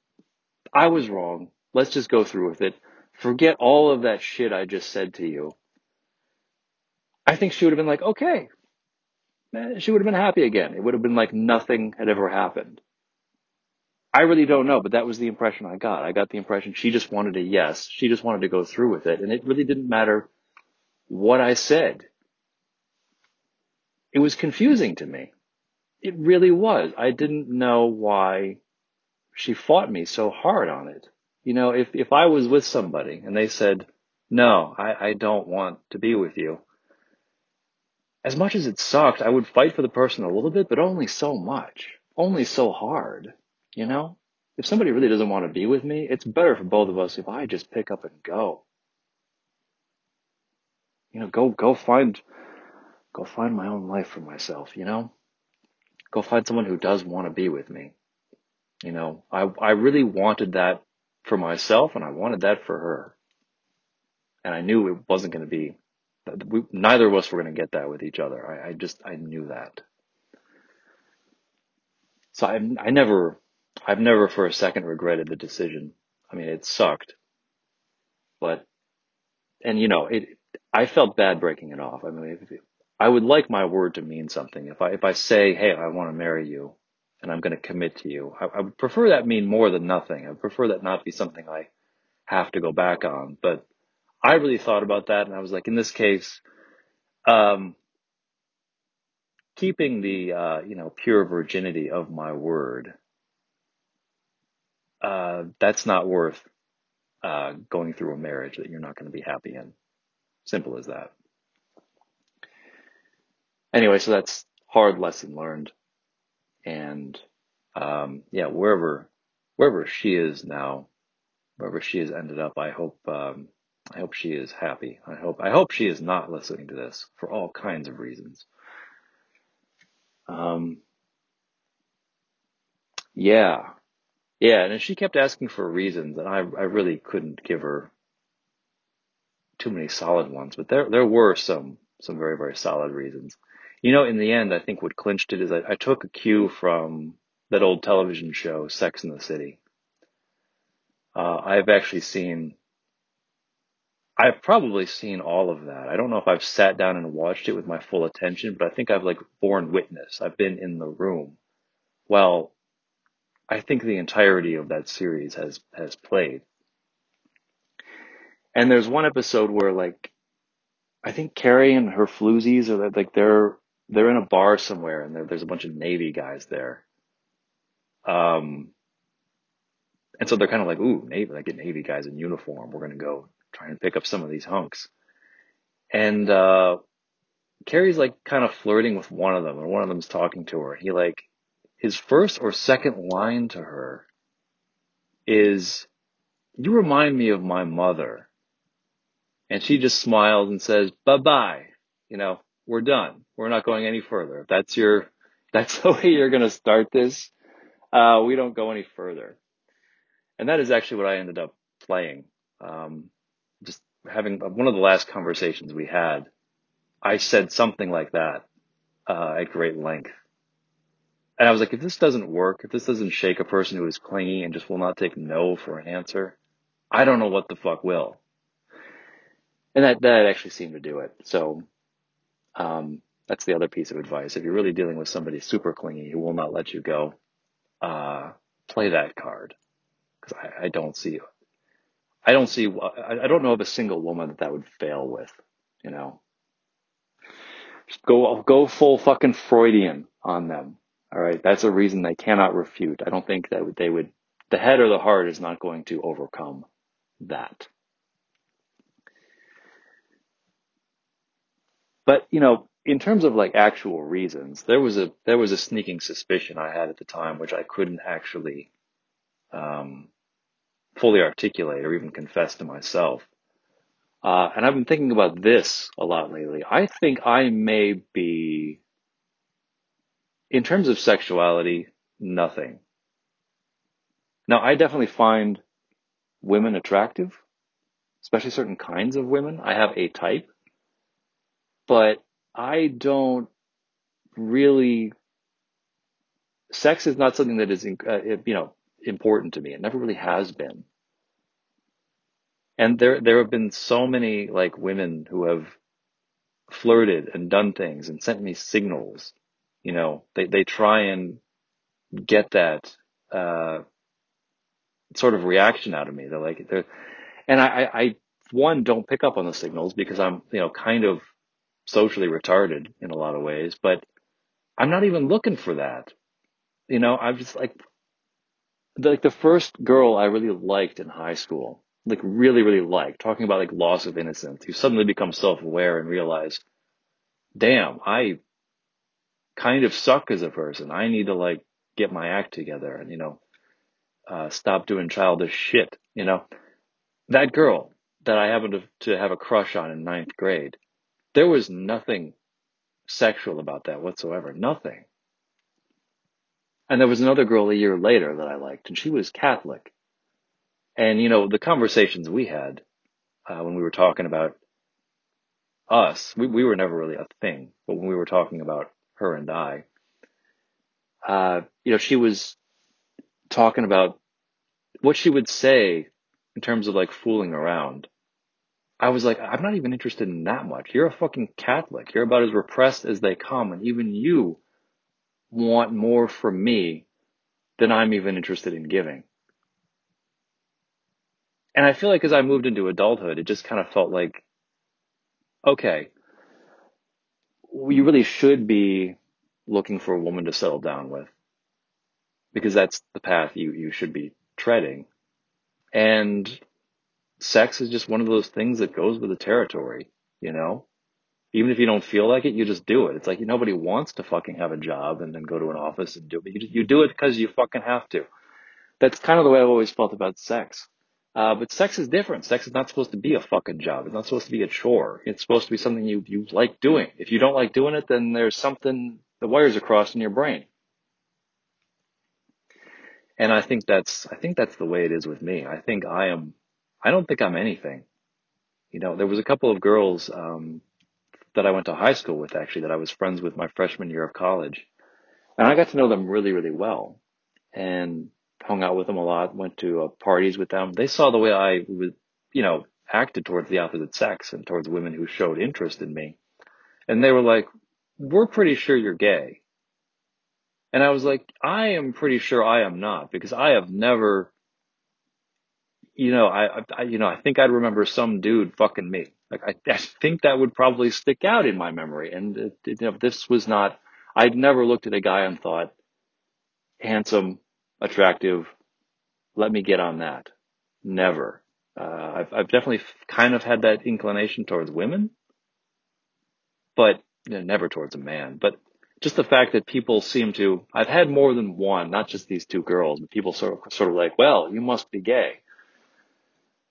[0.74, 1.50] I was wrong.
[1.74, 2.76] Let's just go through with it.
[3.14, 5.52] Forget all of that shit I just said to you.
[7.26, 8.50] I think she would have been like, okay.
[9.56, 10.74] Eh, she would have been happy again.
[10.74, 12.82] It would have been like nothing had ever happened.
[14.14, 16.04] I really don't know, but that was the impression I got.
[16.04, 17.88] I got the impression she just wanted a yes.
[17.90, 19.22] She just wanted to go through with it.
[19.22, 20.30] And it really didn't matter
[21.08, 22.06] what I said.
[24.12, 25.32] It was confusing to me.
[26.02, 26.92] It really was.
[26.98, 28.58] I didn't know why
[29.34, 31.08] she fought me so hard on it.
[31.44, 33.86] You know, if, if I was with somebody and they said,
[34.30, 36.60] no, I, I don't want to be with you,
[38.24, 40.80] as much as it sucked, I would fight for the person a little bit, but
[40.80, 43.34] only so much, only so hard,
[43.76, 44.18] you know?
[44.58, 47.18] If somebody really doesn't want to be with me, it's better for both of us
[47.18, 48.64] if I just pick up and go.
[51.12, 52.20] You know, go, go find
[53.14, 55.12] go find my own life for myself, you know?
[56.12, 57.94] Go find someone who does want to be with me.
[58.84, 60.82] You know, I, I really wanted that
[61.24, 63.16] for myself and I wanted that for her.
[64.44, 65.76] And I knew it wasn't going to be,
[66.48, 68.46] we, neither of us were going to get that with each other.
[68.46, 69.82] I, I just, I knew that.
[72.34, 73.40] So I, I never,
[73.86, 75.94] I've never for a second regretted the decision.
[76.32, 77.16] I mean, it sucked,
[78.40, 78.66] but,
[79.64, 80.38] and you know, it,
[80.74, 82.04] I felt bad breaking it off.
[82.06, 82.60] I mean, if,
[83.00, 84.68] I would like my word to mean something.
[84.68, 86.74] If I, if I say, Hey, I want to marry you
[87.22, 89.88] and I'm going to commit to you, I, I would prefer that mean more than
[89.88, 90.26] nothing.
[90.26, 91.68] I would prefer that not be something I
[92.26, 93.66] have to go back on, but
[94.24, 96.42] I really thought about that and I was like, in this case,
[97.28, 97.76] um,
[99.56, 102.94] keeping the, uh, you know, pure virginity of my word,
[105.02, 106.42] uh, that's not worth,
[107.24, 109.74] uh, going through a marriage that you're not going to be happy in.
[110.46, 111.12] Simple as that.
[113.74, 115.72] Anyway, so that's hard lesson learned.
[116.66, 117.20] And,
[117.76, 119.10] um, yeah, wherever,
[119.56, 120.88] wherever she is now,
[121.58, 123.48] wherever she has ended up, I hope, um,
[123.94, 125.00] I hope she is happy.
[125.08, 128.46] I hope, I hope she is not listening to this for all kinds of reasons.
[130.28, 130.78] Um,
[133.14, 133.70] yeah,
[134.42, 134.66] yeah.
[134.66, 137.92] And she kept asking for reasons and I, I really couldn't give her
[139.60, 143.38] too many solid ones, but there, there were some, some very, very solid reasons.
[143.82, 146.10] You know, in the end, I think what clinched it is I, I took a
[146.10, 147.14] cue from
[147.52, 149.60] that old television show, Sex in the City.
[151.16, 152.56] Uh, I've actually seen,
[154.18, 155.90] I've probably seen all of that.
[155.90, 158.72] I don't know if I've sat down and watched it with my full attention, but
[158.72, 160.22] I think I've like borne witness.
[160.22, 161.38] I've been in the room.
[162.08, 162.54] Well,
[163.52, 166.42] I think the entirety of that series has, has played.
[168.56, 170.10] And there's one episode where like,
[171.04, 173.58] I think Carrie and her floozies are like, they're,
[173.90, 176.86] they're in a bar somewhere and there's a bunch of Navy guys there.
[178.08, 178.70] Um,
[180.18, 182.72] and so they're kind of like, ooh, Navy, like Navy guys in uniform.
[182.72, 184.88] We're to go try and pick up some of these hunks.
[185.92, 186.78] And, uh,
[187.66, 190.60] Carrie's like kind of flirting with one of them and one of them's talking to
[190.62, 190.76] her.
[190.76, 191.22] He like,
[191.82, 194.06] his first or second line to her
[195.26, 195.88] is,
[196.56, 198.30] you remind me of my mother.
[199.50, 201.64] And she just smiles and says, bye bye.
[202.08, 203.26] You know, we're done.
[203.36, 204.42] We're not going any further.
[204.42, 205.10] If that's your,
[205.54, 207.32] that's the way you're going to start this.
[207.92, 209.38] Uh, we don't go any further.
[210.38, 211.56] And that is actually what I ended up
[211.88, 212.26] playing.
[212.64, 213.06] Um,
[213.64, 216.26] just having one of the last conversations we had,
[217.02, 218.44] I said something like that,
[219.10, 220.12] uh, at great length.
[221.42, 223.88] And I was like, if this doesn't work, if this doesn't shake a person who
[223.88, 226.38] is clingy and just will not take no for an answer,
[226.92, 228.18] I don't know what the fuck will.
[229.74, 231.16] And that, that actually seemed to do it.
[231.24, 231.64] So,
[232.54, 234.38] um, that's the other piece of advice.
[234.38, 237.16] If you're really dealing with somebody super clingy who will not let you go,
[237.82, 238.34] uh,
[238.68, 239.56] play that card.
[240.22, 241.22] Cause I, I don't see,
[242.24, 245.08] I don't see, I, I don't know of a single woman that that would fail
[245.08, 245.32] with,
[245.84, 246.22] you know.
[247.88, 250.78] Just go, go full fucking Freudian on them.
[251.14, 251.42] All right.
[251.44, 253.02] That's a reason they cannot refute.
[253.06, 254.12] I don't think that they would,
[254.50, 256.66] the head or the heart is not going to overcome
[257.22, 257.68] that.
[262.06, 265.58] But, you know, in terms of like actual reasons, there was a, there was a
[265.58, 268.72] sneaking suspicion I had at the time, which I couldn't actually,
[269.54, 270.10] um,
[270.98, 273.28] fully articulate or even confess to myself.
[274.24, 276.64] Uh, and I've been thinking about this a lot lately.
[276.70, 278.82] I think I may be,
[280.52, 281.88] in terms of sexuality,
[282.20, 282.80] nothing.
[284.48, 285.60] Now, I definitely find
[286.42, 287.32] women attractive,
[288.24, 289.62] especially certain kinds of women.
[289.64, 290.50] I have a type,
[291.88, 292.22] but
[292.54, 293.48] I don't
[294.36, 295.14] really,
[296.74, 299.74] sex is not something that is, uh, you know, important to me.
[299.74, 300.84] It never really has been.
[302.78, 305.66] And there, there have been so many like women who have
[306.72, 309.34] flirted and done things and sent me signals.
[309.84, 311.38] You know, they, they try and
[312.14, 312.96] get that,
[313.32, 313.80] uh,
[315.16, 316.28] sort of reaction out of me.
[316.28, 316.86] They're like, they're,
[317.48, 318.16] and I, I,
[318.52, 321.22] one, don't pick up on the signals because I'm, you know, kind of
[321.86, 324.04] socially retarded in a lot of ways, but
[324.78, 326.14] I'm not even looking for that.
[326.88, 327.74] You know, I'm just like,
[328.98, 333.44] like the first girl I really liked in high school like really, really liked, talking
[333.44, 334.64] about like loss of innocence.
[334.68, 336.60] You suddenly become self-aware and realize,
[337.56, 338.40] damn, I
[339.56, 340.92] kind of suck as a person.
[340.92, 341.62] I need to like
[341.98, 343.40] get my act together and, you know,
[344.30, 346.46] uh, stop doing childish shit, you know.
[347.30, 347.92] That girl
[348.26, 350.78] that I happened to, to have a crush on in ninth grade,
[351.34, 352.34] there was nothing
[353.08, 354.54] sexual about that whatsoever.
[354.54, 355.06] Nothing.
[356.90, 359.94] And there was another girl a year later that I liked, and she was Catholic.
[360.98, 362.82] And, you know, the conversations we had
[363.50, 364.58] uh, when we were talking about
[365.90, 369.36] us, we, we were never really a thing, but when we were talking about her
[369.36, 369.86] and I,
[371.28, 372.56] uh, you know, she was
[373.50, 374.20] talking about
[375.02, 376.08] what she would say
[376.56, 378.08] in terms of like fooling around.
[379.00, 380.92] I was like, I'm not even interested in that much.
[380.94, 382.14] You're a fucking Catholic.
[382.14, 383.72] You're about as repressed as they come.
[383.72, 384.60] And even you
[385.50, 387.08] want more from me
[387.80, 389.24] than I'm even interested in giving.
[391.76, 394.44] And I feel like as I moved into adulthood, it just kind of felt like,
[395.66, 396.10] okay,
[397.74, 399.16] you really should be
[399.68, 401.28] looking for a woman to settle down with
[402.54, 405.06] because that's the path you, you should be treading.
[405.94, 406.60] And
[407.40, 410.10] sex is just one of those things that goes with the territory,
[410.42, 410.86] you know?
[411.54, 413.18] Even if you don't feel like it, you just do it.
[413.18, 416.16] It's like nobody wants to fucking have a job and then go to an office
[416.16, 416.54] and do it.
[416.54, 418.26] You, you do it because you fucking have to.
[419.00, 420.88] That's kind of the way I've always felt about sex.
[421.34, 422.44] Uh, but sex is different.
[422.44, 424.06] Sex is not supposed to be a fucking job.
[424.06, 425.22] It's not supposed to be a chore.
[425.26, 427.08] It's supposed to be something you, you like doing.
[427.18, 430.30] If you don't like doing it, then there's something, the wires are crossed in your
[430.30, 430.66] brain.
[433.38, 435.66] And I think that's, I think that's the way it is with me.
[435.66, 436.54] I think I am,
[437.04, 438.04] I don't think I'm anything.
[438.92, 440.82] You know, there was a couple of girls, um,
[441.56, 444.10] that I went to high school with actually that I was friends with my freshman
[444.10, 444.86] year of college.
[445.58, 447.20] And I got to know them really, really well
[447.74, 448.30] and
[448.64, 450.94] hung out with them a lot, went to uh, parties with them.
[450.94, 452.12] They saw the way I was,
[452.54, 456.38] you know, acted towards the opposite sex and towards women who showed interest in me.
[457.08, 457.68] And they were like,
[458.18, 459.62] we're pretty sure you're gay.
[460.94, 464.52] And I was like, I am pretty sure I am not because I have never,
[466.16, 469.28] you know, I, I you know, I think I'd remember some dude fucking me.
[469.50, 472.34] Like I, I think that would probably stick out in my memory.
[472.34, 474.00] And it, it, you know, this was not,
[474.36, 475.94] I'd never looked at a guy and thought,
[477.00, 477.60] handsome,
[478.02, 478.66] attractive,
[479.56, 480.48] let me get on that.
[481.04, 481.62] Never.
[482.00, 485.30] Uh, I've, I've definitely kind of had that inclination towards women,
[486.96, 488.58] but you know, never towards a man.
[488.62, 488.76] But
[489.22, 492.66] just the fact that people seem to, I've had more than one, not just these
[492.66, 495.60] two girls, but people sort of, sort of like, well, you must be gay.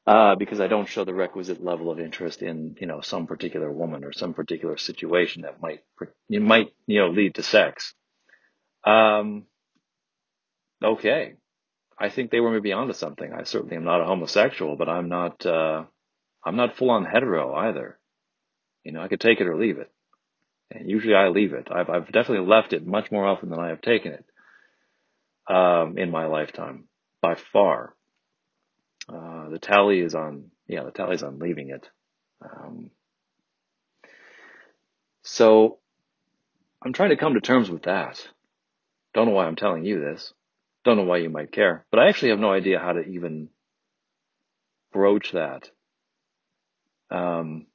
[0.07, 3.71] Uh, because I don't show the requisite level of interest in, you know, some particular
[3.71, 5.81] woman or some particular situation that might,
[6.29, 7.95] you might, you know, lead to sex.
[8.85, 9.45] Um,
[10.83, 11.35] okay.
[11.99, 13.33] I think they were maybe onto something.
[13.33, 15.85] I certainly am not a homosexual, but I'm not, uh,
[16.45, 17.99] I'm not full on hetero either.
[18.85, 19.91] You know, I could take it or leave it.
[20.71, 21.69] And usually I leave it.
[21.71, 24.25] I've, I've definitely left it much more often than I have taken it,
[25.53, 26.85] um, in my lifetime
[27.21, 27.95] by far.
[29.09, 31.89] Uh, the tally is on, yeah, the tally's on leaving it.
[32.41, 32.91] Um,
[35.23, 35.79] so
[36.83, 38.27] I'm trying to come to terms with that.
[39.13, 40.33] Don't know why I'm telling you this.
[40.85, 43.49] Don't know why you might care, but I actually have no idea how to even
[44.93, 45.71] broach that.
[47.11, 47.67] Um,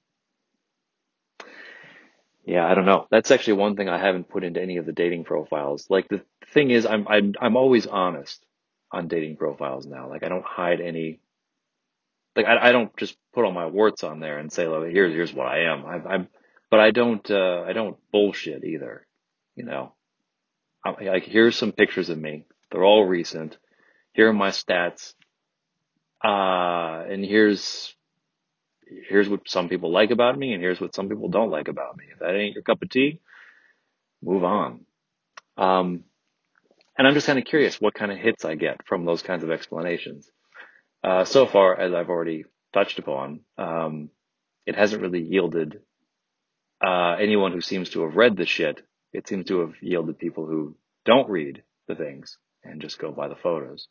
[2.46, 3.08] yeah, I don't know.
[3.12, 5.88] That's actually one thing I haven't put into any of the dating profiles.
[5.90, 6.22] Like the
[6.54, 8.46] thing is, I'm I'm I'm always honest
[8.92, 10.10] on dating profiles now.
[10.10, 11.20] Like I don't hide any.
[12.36, 15.14] Like I I don't just put all my warts on there and say, "Look, here's
[15.14, 16.28] here's what I am." I'm, I'm
[16.72, 19.08] but I don't uh, I don't bullshit either.
[19.56, 19.94] You know,
[20.86, 22.46] I'm, like here's some pictures of me.
[22.72, 23.58] They're all recent.
[24.14, 25.14] Here are my stats.
[26.24, 27.94] Uh, and here's
[29.10, 31.98] here's what some people like about me and here's what some people don't like about
[31.98, 32.06] me.
[32.12, 33.20] If that ain't your cup of tea,
[34.22, 34.86] move on.
[35.58, 36.04] Um,
[36.98, 39.44] and I'm just kind of curious what kind of hits I get from those kinds
[39.44, 40.30] of explanations.
[41.04, 44.10] Uh, so far, as I've already touched upon, um,
[44.66, 45.82] it hasn't really yielded
[46.86, 48.82] uh, anyone who seems to have read the shit.
[49.14, 50.76] It seems to have yielded people who
[51.06, 53.88] don't read the things and just go by the photos.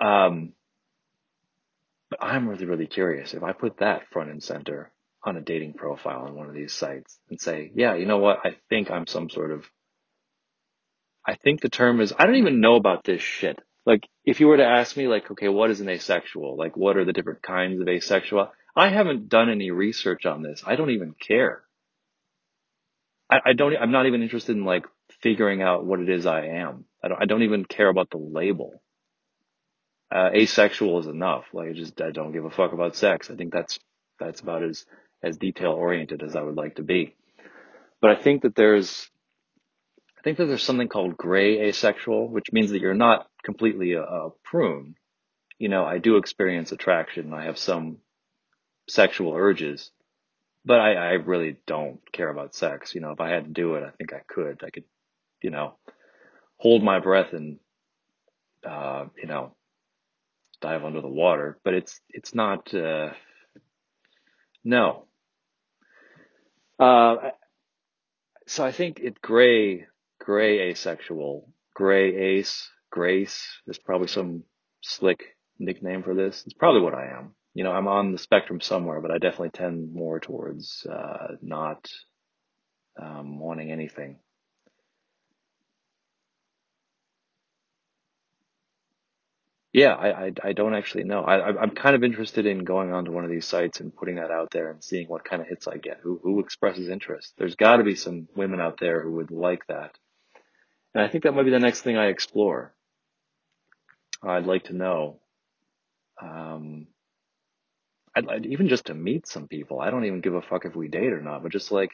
[0.00, 0.52] Um,
[2.10, 4.90] but I'm really, really curious if I put that front and center
[5.22, 8.38] on a dating profile on one of these sites and say, yeah, you know what?
[8.44, 9.64] I think I'm some sort of,
[11.26, 13.58] I think the term is, I don't even know about this shit.
[13.86, 16.56] Like, if you were to ask me, like, okay, what is an asexual?
[16.56, 18.50] Like, what are the different kinds of asexual?
[18.74, 20.62] I haven't done any research on this.
[20.66, 21.62] I don't even care.
[23.30, 24.84] I, I don't, I'm not even interested in like
[25.22, 26.84] figuring out what it is I am.
[27.02, 28.82] I don't, I don't even care about the label
[30.12, 31.44] uh, asexual is enough.
[31.52, 33.30] Like I just I don't give a fuck about sex.
[33.30, 33.78] I think that's
[34.18, 34.84] that's about as
[35.22, 37.14] as detail oriented as I would like to be.
[38.00, 39.08] But I think that there's
[40.18, 44.02] I think that there's something called gray asexual, which means that you're not completely a,
[44.02, 44.96] a prune.
[45.58, 47.32] You know, I do experience attraction.
[47.32, 47.98] I have some
[48.88, 49.90] sexual urges,
[50.64, 52.94] but I, I really don't care about sex.
[52.94, 54.62] You know, if I had to do it, I think I could.
[54.64, 54.84] I could,
[55.42, 55.74] you know,
[56.60, 57.58] hold my breath and,
[58.68, 59.56] uh, you know,
[60.60, 61.58] dive under the water.
[61.64, 62.72] But it's it's not.
[62.72, 63.10] Uh,
[64.62, 65.06] no.
[66.78, 67.16] Uh,
[68.46, 69.86] so I think it gray,
[70.18, 73.46] gray asexual, gray ace, grace.
[73.66, 74.44] There's probably some
[74.82, 76.42] slick nickname for this.
[76.44, 77.34] It's probably what I am.
[77.54, 81.88] You know, I'm on the spectrum somewhere, but I definitely tend more towards uh, not
[83.00, 84.18] um, wanting anything.
[89.72, 91.22] Yeah, I, I, I don't actually know.
[91.22, 94.32] I, I'm kind of interested in going onto one of these sites and putting that
[94.32, 96.00] out there and seeing what kind of hits I get.
[96.02, 97.34] Who who expresses interest?
[97.38, 99.96] There's got to be some women out there who would like that,
[100.94, 102.74] and I think that might be the next thing I explore.
[104.22, 105.20] I'd like to know.
[106.20, 106.88] Um,
[108.16, 109.80] I'd, I'd even just to meet some people.
[109.80, 111.92] I don't even give a fuck if we date or not, but just like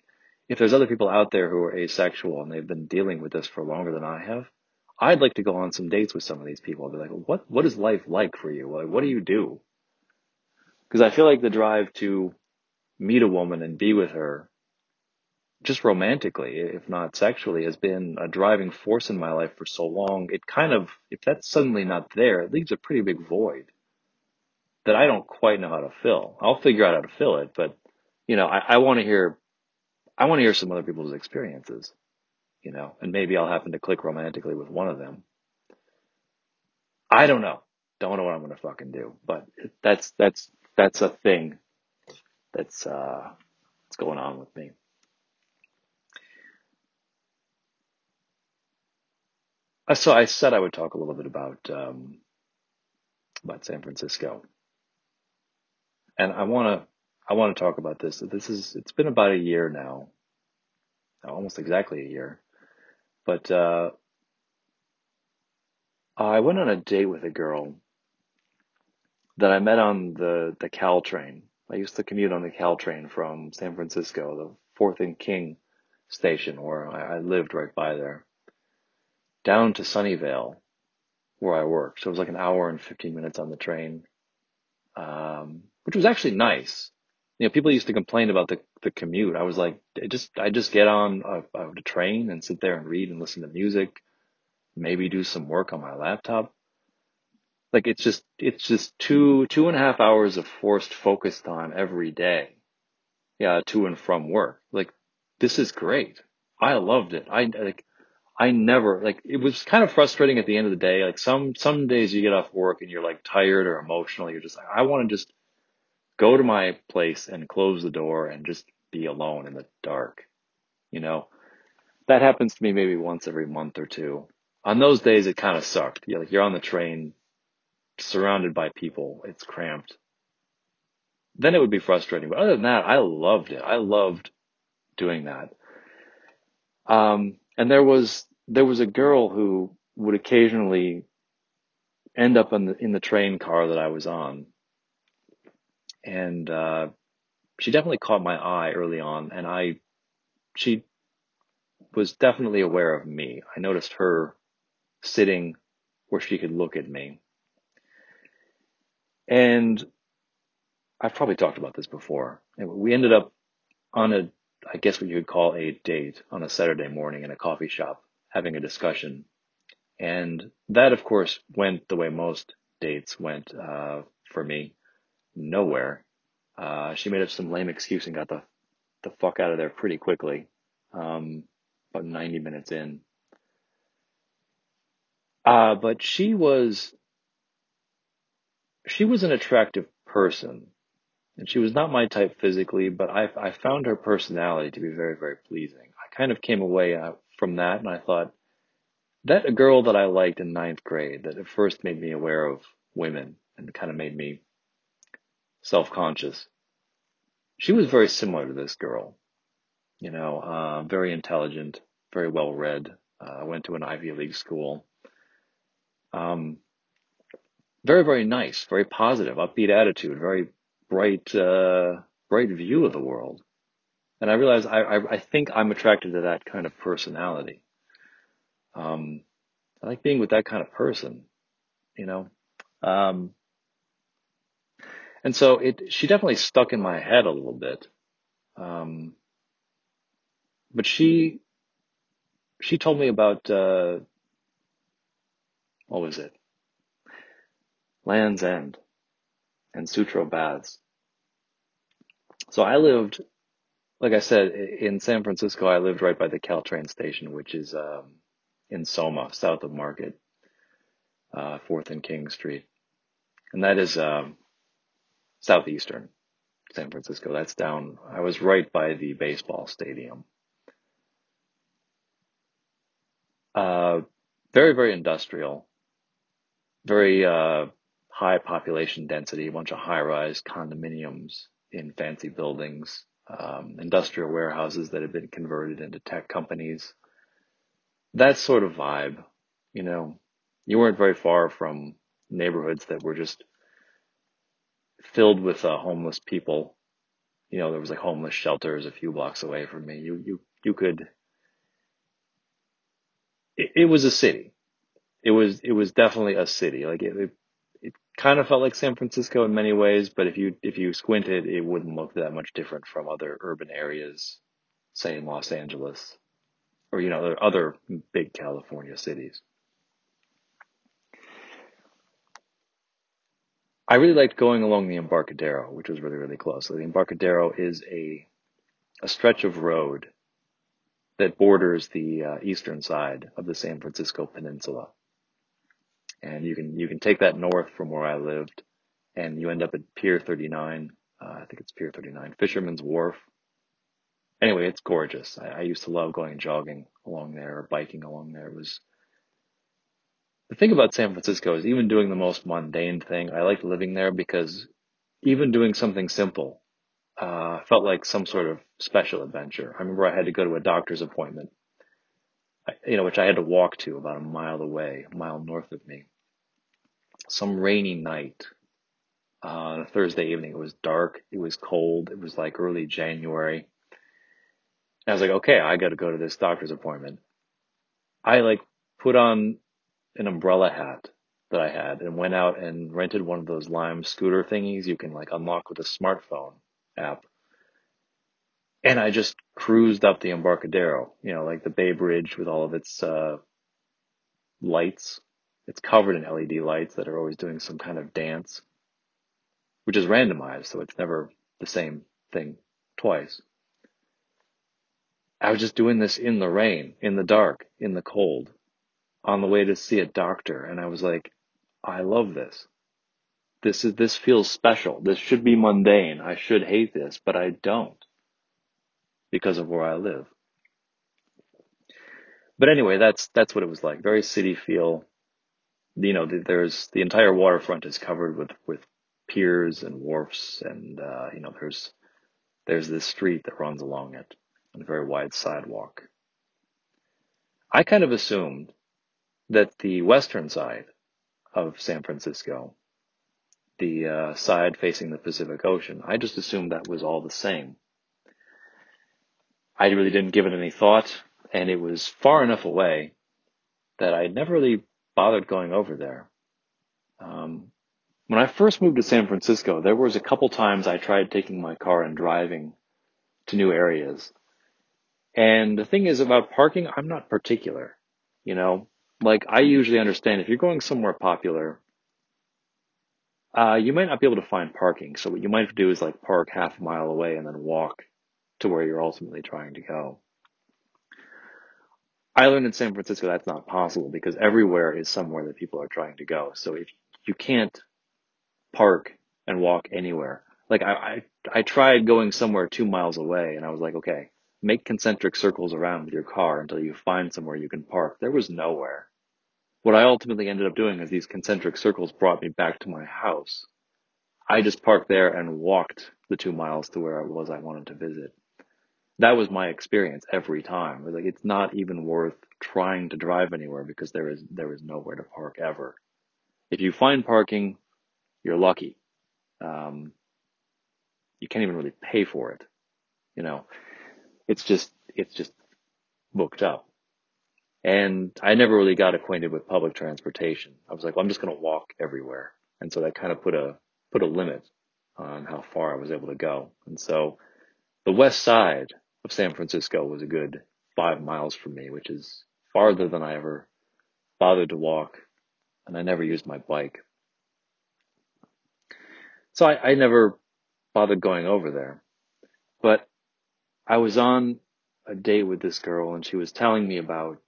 [0.49, 3.47] if there's other people out there who are asexual and they've been dealing with this
[3.47, 4.47] for longer than I have,
[4.99, 6.87] I'd like to go on some dates with some of these people.
[6.87, 8.71] I'd be like, what what is life like for you?
[8.71, 9.61] Like, what do you do?
[10.89, 12.35] Because I feel like the drive to
[12.99, 14.49] meet a woman and be with her,
[15.63, 19.87] just romantically, if not sexually, has been a driving force in my life for so
[19.87, 20.29] long.
[20.33, 23.67] It kind of, if that's suddenly not there, it leaves a pretty big void
[24.85, 26.37] that I don't quite know how to fill.
[26.41, 27.77] I'll figure out how to fill it, but
[28.29, 29.39] you know, I, I want to hear,
[30.17, 31.93] I want to hear some other people's experiences,
[32.63, 35.23] you know, and maybe I'll happen to click romantically with one of them.
[37.11, 37.63] I don't know.
[38.01, 39.47] Don't know what I'm going to fucking do, but
[39.83, 41.59] that's, that's, that's a thing
[42.55, 43.31] that's, uh,
[43.89, 44.73] that's going on with me.
[49.95, 52.19] So I said I would talk a little bit about, um,
[53.45, 54.43] about San Francisco
[56.19, 56.89] and I want to,
[57.29, 58.23] I want to talk about this.
[58.31, 60.09] This is, it's been about a year now,
[61.27, 62.41] almost exactly a year,
[63.27, 63.91] but, uh,
[66.17, 67.75] I went on a date with a girl
[69.37, 71.43] that I met on the, the Caltrain.
[71.71, 75.59] I used to commute on the Caltrain from San Francisco, the Fourth and King
[76.09, 78.25] station where I, I lived right by there,
[79.45, 80.57] down to Sunnyvale
[81.39, 82.01] where I worked.
[82.01, 84.05] So it was like an hour and 15 minutes on the train,
[84.97, 86.91] um, which was actually nice.
[87.39, 89.37] You know, people used to complain about the, the commute.
[89.37, 92.43] I was like, I just, I just get on uh, uh, a, a train and
[92.43, 94.01] sit there and read and listen to music,
[94.75, 96.55] maybe do some work on my laptop.
[97.73, 101.75] Like it's just, it's just two, two and a half hours of forced focus time
[101.77, 102.57] every day.
[103.39, 104.63] Yeah, to and from work.
[104.73, 104.91] Like
[105.39, 106.23] this is great.
[106.59, 107.27] I loved it.
[107.31, 107.85] I like,
[108.39, 111.05] I never, like, it was kind of frustrating at the end of the day.
[111.05, 114.31] Like some, some days you get off work and you're like tired or emotional.
[114.31, 115.31] You're just like, I want to just
[116.19, 120.25] go to my place and close the door and just be alone in the dark.
[120.91, 121.29] You know,
[122.09, 124.27] that happens to me maybe once every month or two.
[124.65, 126.05] On those days, it kind of sucked.
[126.07, 127.13] You're like, you're on the train
[127.99, 129.23] surrounded by people.
[129.27, 129.97] It's cramped.
[131.39, 132.31] Then it would be frustrating.
[132.31, 133.63] But other than that, I loved it.
[133.63, 134.31] I loved
[134.97, 135.51] doing that.
[136.87, 141.05] Um, and there was, there was a girl who would occasionally
[142.17, 144.47] end up in the, in the train car that I was on.
[146.07, 146.89] And, uh,
[147.61, 149.81] she definitely caught my eye early on and I,
[150.57, 150.85] she
[151.95, 153.43] was definitely aware of me.
[153.57, 154.37] I noticed her
[155.03, 155.57] sitting
[156.09, 157.21] where she could look at me.
[159.29, 159.85] And
[161.01, 162.41] I've probably talked about this before.
[162.59, 163.33] We ended up
[163.93, 164.29] on a,
[164.73, 167.69] I guess what you would call a date on a Saturday morning in a coffee
[167.69, 169.25] shop having a discussion.
[169.99, 174.75] And that, of course, went the way most dates went, uh, for me,
[175.37, 176.05] nowhere.
[176.59, 178.43] Uh, she made up some lame excuse and got the,
[179.03, 180.49] the fuck out of there pretty quickly.
[180.93, 181.45] Um,
[181.93, 183.01] about 90 minutes in.
[185.45, 186.93] Uh, but she was,
[188.87, 190.67] she was an attractive person
[191.37, 194.89] and she was not my type physically, but I, I found her personality to be
[194.89, 195.79] very, very pleasing.
[195.79, 198.33] I kind of came away uh, from that and I thought
[199.25, 202.47] that a girl that I liked in ninth grade that at first made me aware
[202.47, 202.63] of
[202.95, 204.41] women and kind of made me
[205.67, 206.47] self-conscious.
[207.59, 209.17] She was very similar to this girl,
[209.99, 211.81] you know, uh, very intelligent,
[212.15, 214.85] very well read, uh, went to an Ivy League school.
[216.13, 216.59] Um,
[217.85, 220.49] very, very nice, very positive, upbeat attitude, very
[220.89, 221.97] bright, uh,
[222.31, 223.43] bright view of the world.
[224.21, 227.61] And I realized I, I, I think I'm attracted to that kind of personality.
[228.75, 229.23] Um,
[229.83, 231.25] I like being with that kind of person,
[231.99, 232.29] you know.
[232.83, 233.31] Um,
[235.27, 237.89] and so it, she definitely stuck in my head a little bit.
[238.57, 239.15] Um,
[240.73, 241.41] but she
[242.63, 243.99] she told me about uh,
[245.89, 246.33] what was it?
[248.05, 248.79] Land's End
[249.75, 250.79] and Sutro Baths.
[252.53, 253.21] So I lived,
[253.99, 255.67] like I said, in San Francisco.
[255.67, 258.13] I lived right by the Caltrain station, which is um,
[258.71, 260.21] in Soma, south of Market,
[261.35, 262.65] uh, Fourth and King Street,
[263.53, 264.37] and that is um,
[265.47, 266.09] southeastern
[266.75, 267.33] San Francisco.
[267.33, 267.99] That's down.
[268.11, 270.25] I was right by the baseball stadium.
[273.55, 274.01] Uh,
[274.53, 275.67] very very industrial,
[276.85, 277.67] very uh,
[278.11, 284.91] high population density, a bunch of high rise condominiums in fancy buildings, um, industrial warehouses
[284.91, 286.93] that have been converted into tech companies.
[288.15, 289.23] That sort of vibe,
[289.73, 290.19] you know,
[290.67, 291.95] you weren't very far from
[292.31, 293.43] neighborhoods that were just
[295.03, 296.75] filled with uh, homeless people.
[297.51, 299.99] You know, there was like homeless shelters a few blocks away from me.
[299.99, 301.09] You, you, you could,
[303.57, 304.53] it, it was a city.
[305.23, 306.87] It was, it was definitely a city.
[306.87, 307.31] Like it, it,
[307.83, 310.93] it kind of felt like San Francisco in many ways, but if you, if you
[310.93, 314.39] squinted, it wouldn't look that much different from other urban areas,
[314.95, 316.17] say in Los Angeles
[316.93, 317.77] or, you know, other
[318.13, 319.41] big California cities.
[323.89, 326.67] I really liked going along the Embarcadero, which was really, really close.
[326.67, 328.27] So the Embarcadero is a,
[329.03, 330.07] a stretch of road
[331.19, 334.89] that borders the uh, eastern side of the San Francisco Peninsula.
[336.23, 338.63] And you can, you can take that north from where I lived
[339.17, 340.91] and you end up at Pier 39.
[341.21, 343.17] Uh, I think it's Pier 39, Fisherman's Wharf.
[344.43, 345.39] Anyway, it's gorgeous.
[345.39, 348.49] I, I used to love going jogging along there or biking along there.
[348.49, 348.81] It was,
[350.49, 353.95] the thing about San Francisco is even doing the most mundane thing, I liked living
[353.95, 354.67] there because
[355.23, 356.61] even doing something simple
[357.21, 359.75] uh, felt like some sort of special adventure.
[359.77, 361.51] I remember I had to go to a doctor's appointment,
[362.87, 365.73] you know, which I had to walk to about a mile away, a mile north
[365.73, 366.05] of me.
[367.29, 368.47] Some rainy night
[369.45, 370.53] uh, on a Thursday evening.
[370.53, 371.21] It was dark.
[371.33, 372.11] It was cold.
[372.11, 373.59] It was like early January.
[375.07, 377.19] And I was like, okay, I got to go to this doctor's appointment.
[378.25, 378.61] I like
[379.01, 379.59] put on
[380.19, 381.09] an umbrella hat
[381.51, 384.97] that I had and went out and rented one of those Lime scooter thingies you
[384.97, 386.55] can like unlock with a smartphone
[386.99, 387.25] app.
[388.83, 392.65] And I just cruised up the Embarcadero, you know, like the Bay Bridge with all
[392.65, 393.37] of its uh,
[394.61, 395.21] lights.
[395.67, 398.63] It's covered in LED lights that are always doing some kind of dance,
[399.85, 402.03] which is randomized, so it's never the same
[402.33, 402.57] thing
[402.97, 403.41] twice.
[405.41, 408.53] I was just doing this in the rain, in the dark, in the cold
[409.27, 411.33] on the way to see a doctor and I was like,
[411.83, 412.67] I love this.
[413.63, 415.01] This is, this feels special.
[415.01, 416.21] This should be mundane.
[416.21, 417.99] I should hate this, but I don't
[419.33, 420.27] because of where I live.
[422.59, 424.03] But anyway, that's, that's what it was like.
[424.03, 425.05] Very city feel.
[425.97, 428.81] You know, there's, the entire waterfront is covered with, with
[429.29, 431.91] piers and wharfs and, uh, you know, there's,
[432.67, 434.35] there's this street that runs along it
[434.75, 436.03] and a very wide sidewalk.
[437.73, 438.73] I kind of assumed
[439.51, 440.87] that the western side
[441.55, 442.75] of San Francisco,
[443.79, 447.77] the uh, side facing the Pacific Ocean, I just assumed that was all the same.
[449.79, 451.23] I really didn't give it any thought,
[451.53, 453.13] and it was far enough away
[453.99, 454.83] that I never really
[455.15, 456.29] bothered going over there.
[457.19, 457.73] Um,
[458.27, 461.61] when I first moved to San Francisco, there was a couple times I tried taking
[461.61, 462.73] my car and driving
[463.47, 464.33] to new areas.
[465.35, 467.97] And the thing is about parking, I'm not particular.
[468.45, 468.89] You know,
[469.23, 471.81] like I usually understand if you're going somewhere popular,
[473.57, 475.17] uh, you might not be able to find parking.
[475.17, 478.03] So what you might do is like park half a mile away and then walk
[478.61, 480.19] to where you're ultimately trying to go.
[482.35, 485.89] I learned in San Francisco that's not possible because everywhere is somewhere that people are
[485.89, 486.53] trying to go.
[486.55, 486.89] So if
[487.27, 487.77] you can't
[488.75, 489.15] park
[489.47, 493.71] and walk anywhere, like I, I, I tried going somewhere two miles away and I
[493.71, 494.31] was like, okay,
[494.63, 498.19] make concentric circles around your car until you find somewhere you can park.
[498.21, 499.07] There was nowhere.
[499.83, 503.05] What I ultimately ended up doing is these concentric circles brought me back to my
[503.05, 503.65] house.
[504.49, 507.89] I just parked there and walked the two miles to where I was I wanted
[507.89, 508.33] to visit.
[509.19, 511.03] That was my experience every time.
[511.03, 514.73] It was like it's not even worth trying to drive anywhere because there is there
[514.73, 515.95] is nowhere to park ever.
[516.71, 517.77] If you find parking,
[518.45, 518.97] you're lucky.
[519.65, 520.13] Um,
[521.41, 522.63] you can't even really pay for it.
[523.37, 523.67] You know,
[524.49, 525.53] it's just it's just
[526.35, 526.87] booked up.
[527.85, 530.75] And I never really got acquainted with public transportation.
[530.91, 532.53] I was like, well, I'm just going to walk everywhere.
[532.81, 533.77] And so that kind of put a,
[534.13, 534.63] put a limit
[535.17, 536.73] on how far I was able to go.
[536.87, 537.39] And so
[538.07, 538.95] The west side
[539.25, 540.63] of San Francisco was a good
[540.97, 543.69] five miles from me, which is farther than I ever
[544.41, 545.19] bothered to walk,
[545.87, 547.01] and I never used my bike.
[549.55, 550.39] So I, I never
[550.95, 552.03] bothered going over there.
[552.83, 553.09] But
[553.87, 554.59] I was on
[555.07, 557.39] a date with this girl and she was telling me about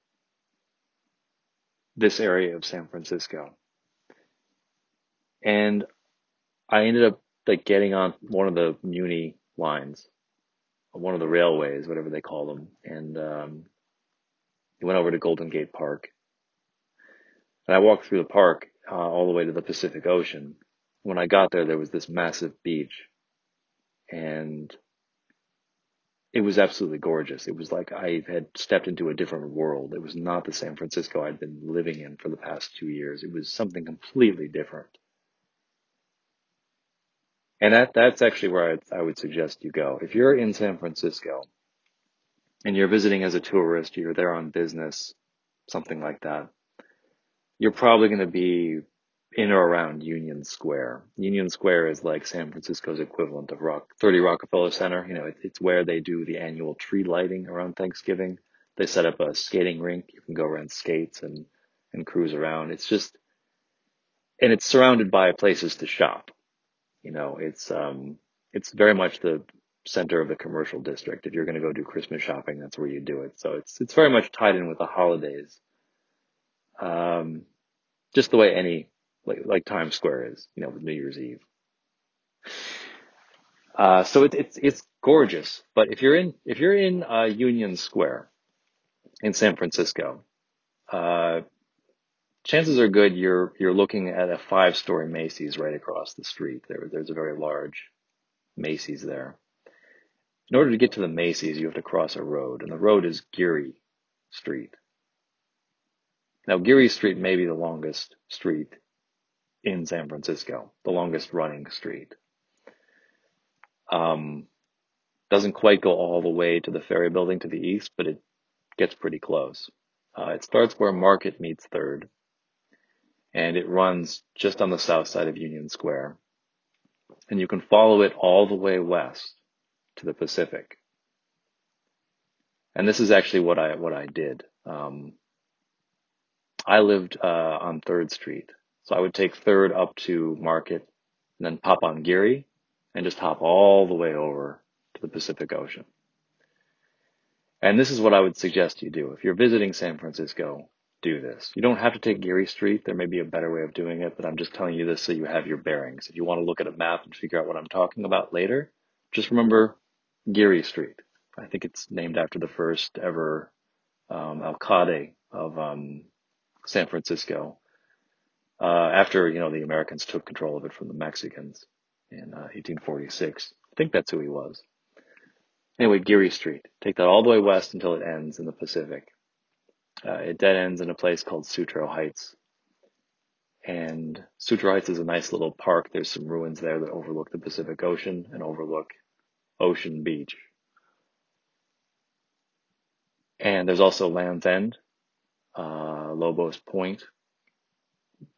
[1.97, 3.51] this area of San Francisco.
[5.45, 5.85] And
[6.69, 10.07] I ended up like getting on one of the Muni lines,
[10.93, 13.65] one of the railways, whatever they call them, and um,
[14.81, 16.09] went over to Golden Gate Park.
[17.67, 20.55] And I walked through the park uh, all the way to the Pacific Ocean.
[21.03, 23.09] When I got there, there was this massive beach,
[24.11, 24.75] and
[26.39, 27.49] it was absolutely gorgeous.
[27.49, 29.93] It was like I had stepped into a different world.
[29.93, 33.25] It was not the San Francisco I'd been living in for the past two years.
[33.25, 34.87] It was something completely different.
[37.61, 39.99] And that, that's actually where I, I would suggest you go.
[40.01, 41.43] If you're in San Francisco
[42.65, 45.13] and you're visiting as a tourist, you're there on business,
[45.69, 46.51] something like that,
[47.59, 48.79] you're probably going to be
[49.39, 51.05] in or around Union Square.
[51.17, 55.07] Union Square is like San Francisco's equivalent of Rock, 30 Rockefeller Center.
[55.07, 58.41] You know, it, it's where they do the annual tree lighting around Thanksgiving.
[58.77, 60.07] They set up a skating rink.
[60.13, 61.47] You can go rent skates and,
[61.93, 62.73] and cruise around.
[62.73, 63.17] It's just,
[64.43, 66.33] and it's surrounded by places to shop.
[67.05, 68.17] You know, it's, um,
[68.53, 69.45] it's very much the
[69.87, 71.29] center of the commercial district.
[71.29, 73.39] If you're going to go do Christmas shopping, that's where you do it.
[73.39, 75.57] So it's, it's very much tied in with the holidays.
[76.81, 77.43] Um,
[78.17, 78.89] just the way any
[79.27, 81.41] like like Times Square is, you know, with New Year's Eve.
[83.77, 85.63] Uh, so it's it's it's gorgeous.
[85.75, 88.29] But if you're in if you're in uh, Union Square
[89.23, 90.25] in San Francisco,
[90.93, 91.43] uh,
[92.45, 96.63] chances are good you're you're looking at a five story Macy's right across the street.
[96.69, 97.85] There there's a very large
[98.57, 99.37] Macy's there.
[100.51, 102.79] In order to get to the Macy's, you have to cross a road, and the
[102.79, 103.75] road is Geary
[104.31, 104.75] Street.
[106.47, 108.75] Now, Geary Street may be the longest street
[109.65, 112.15] in San Francisco, the longest running street.
[113.91, 114.47] Um,
[115.31, 118.23] doesn't quite go all the way to the ferry building to the east, but it
[118.79, 119.71] gets pretty close.
[120.17, 122.09] Uh, it starts where Market meets Third,
[123.35, 126.17] and it runs just on the south side of Union Square.
[127.29, 129.35] And you can follow it all the way west
[129.97, 130.79] to the Pacific.
[132.75, 134.45] And this is actually what I what I did.
[134.65, 135.15] Um,
[136.67, 138.51] I lived uh, on Third Street,
[138.89, 140.89] so I would take third up to Market
[141.39, 142.47] and then pop on Geary
[142.95, 144.63] and just hop all the way over
[144.95, 145.85] to the Pacific Ocean.
[147.61, 149.13] And this is what I would suggest you do.
[149.13, 150.71] If you're visiting San Francisco,
[151.03, 151.53] do this.
[151.55, 152.87] You don't have to take Geary Street.
[152.87, 155.03] There may be a better way of doing it, but I'm just telling you this
[155.03, 156.07] so you have your bearings.
[156.09, 158.33] If you want to look at a map and figure out what I'm talking about
[158.33, 158.73] later,
[159.13, 159.77] just remember
[160.33, 160.97] Geary Street.
[161.39, 163.53] I think it's named after the first ever
[164.09, 166.05] um, alcalde of um,
[166.67, 167.59] San Francisco,
[168.61, 171.65] uh, after, you know, the Americans took control of it from the Mexicans
[172.11, 173.55] in uh, 1846.
[173.73, 174.63] I think that's who he was.
[175.79, 176.67] Anyway, Geary Street.
[176.83, 179.07] Take that all the way west until it ends in the Pacific.
[180.05, 182.35] Uh, it dead ends in a place called Sutro Heights.
[183.65, 185.91] And Sutro Heights is a nice little park.
[185.93, 188.91] There's some ruins there that overlook the Pacific Ocean and overlook
[189.61, 190.37] Ocean Beach.
[193.39, 194.77] And there's also Land's End,
[195.57, 197.05] uh, Lobos Point,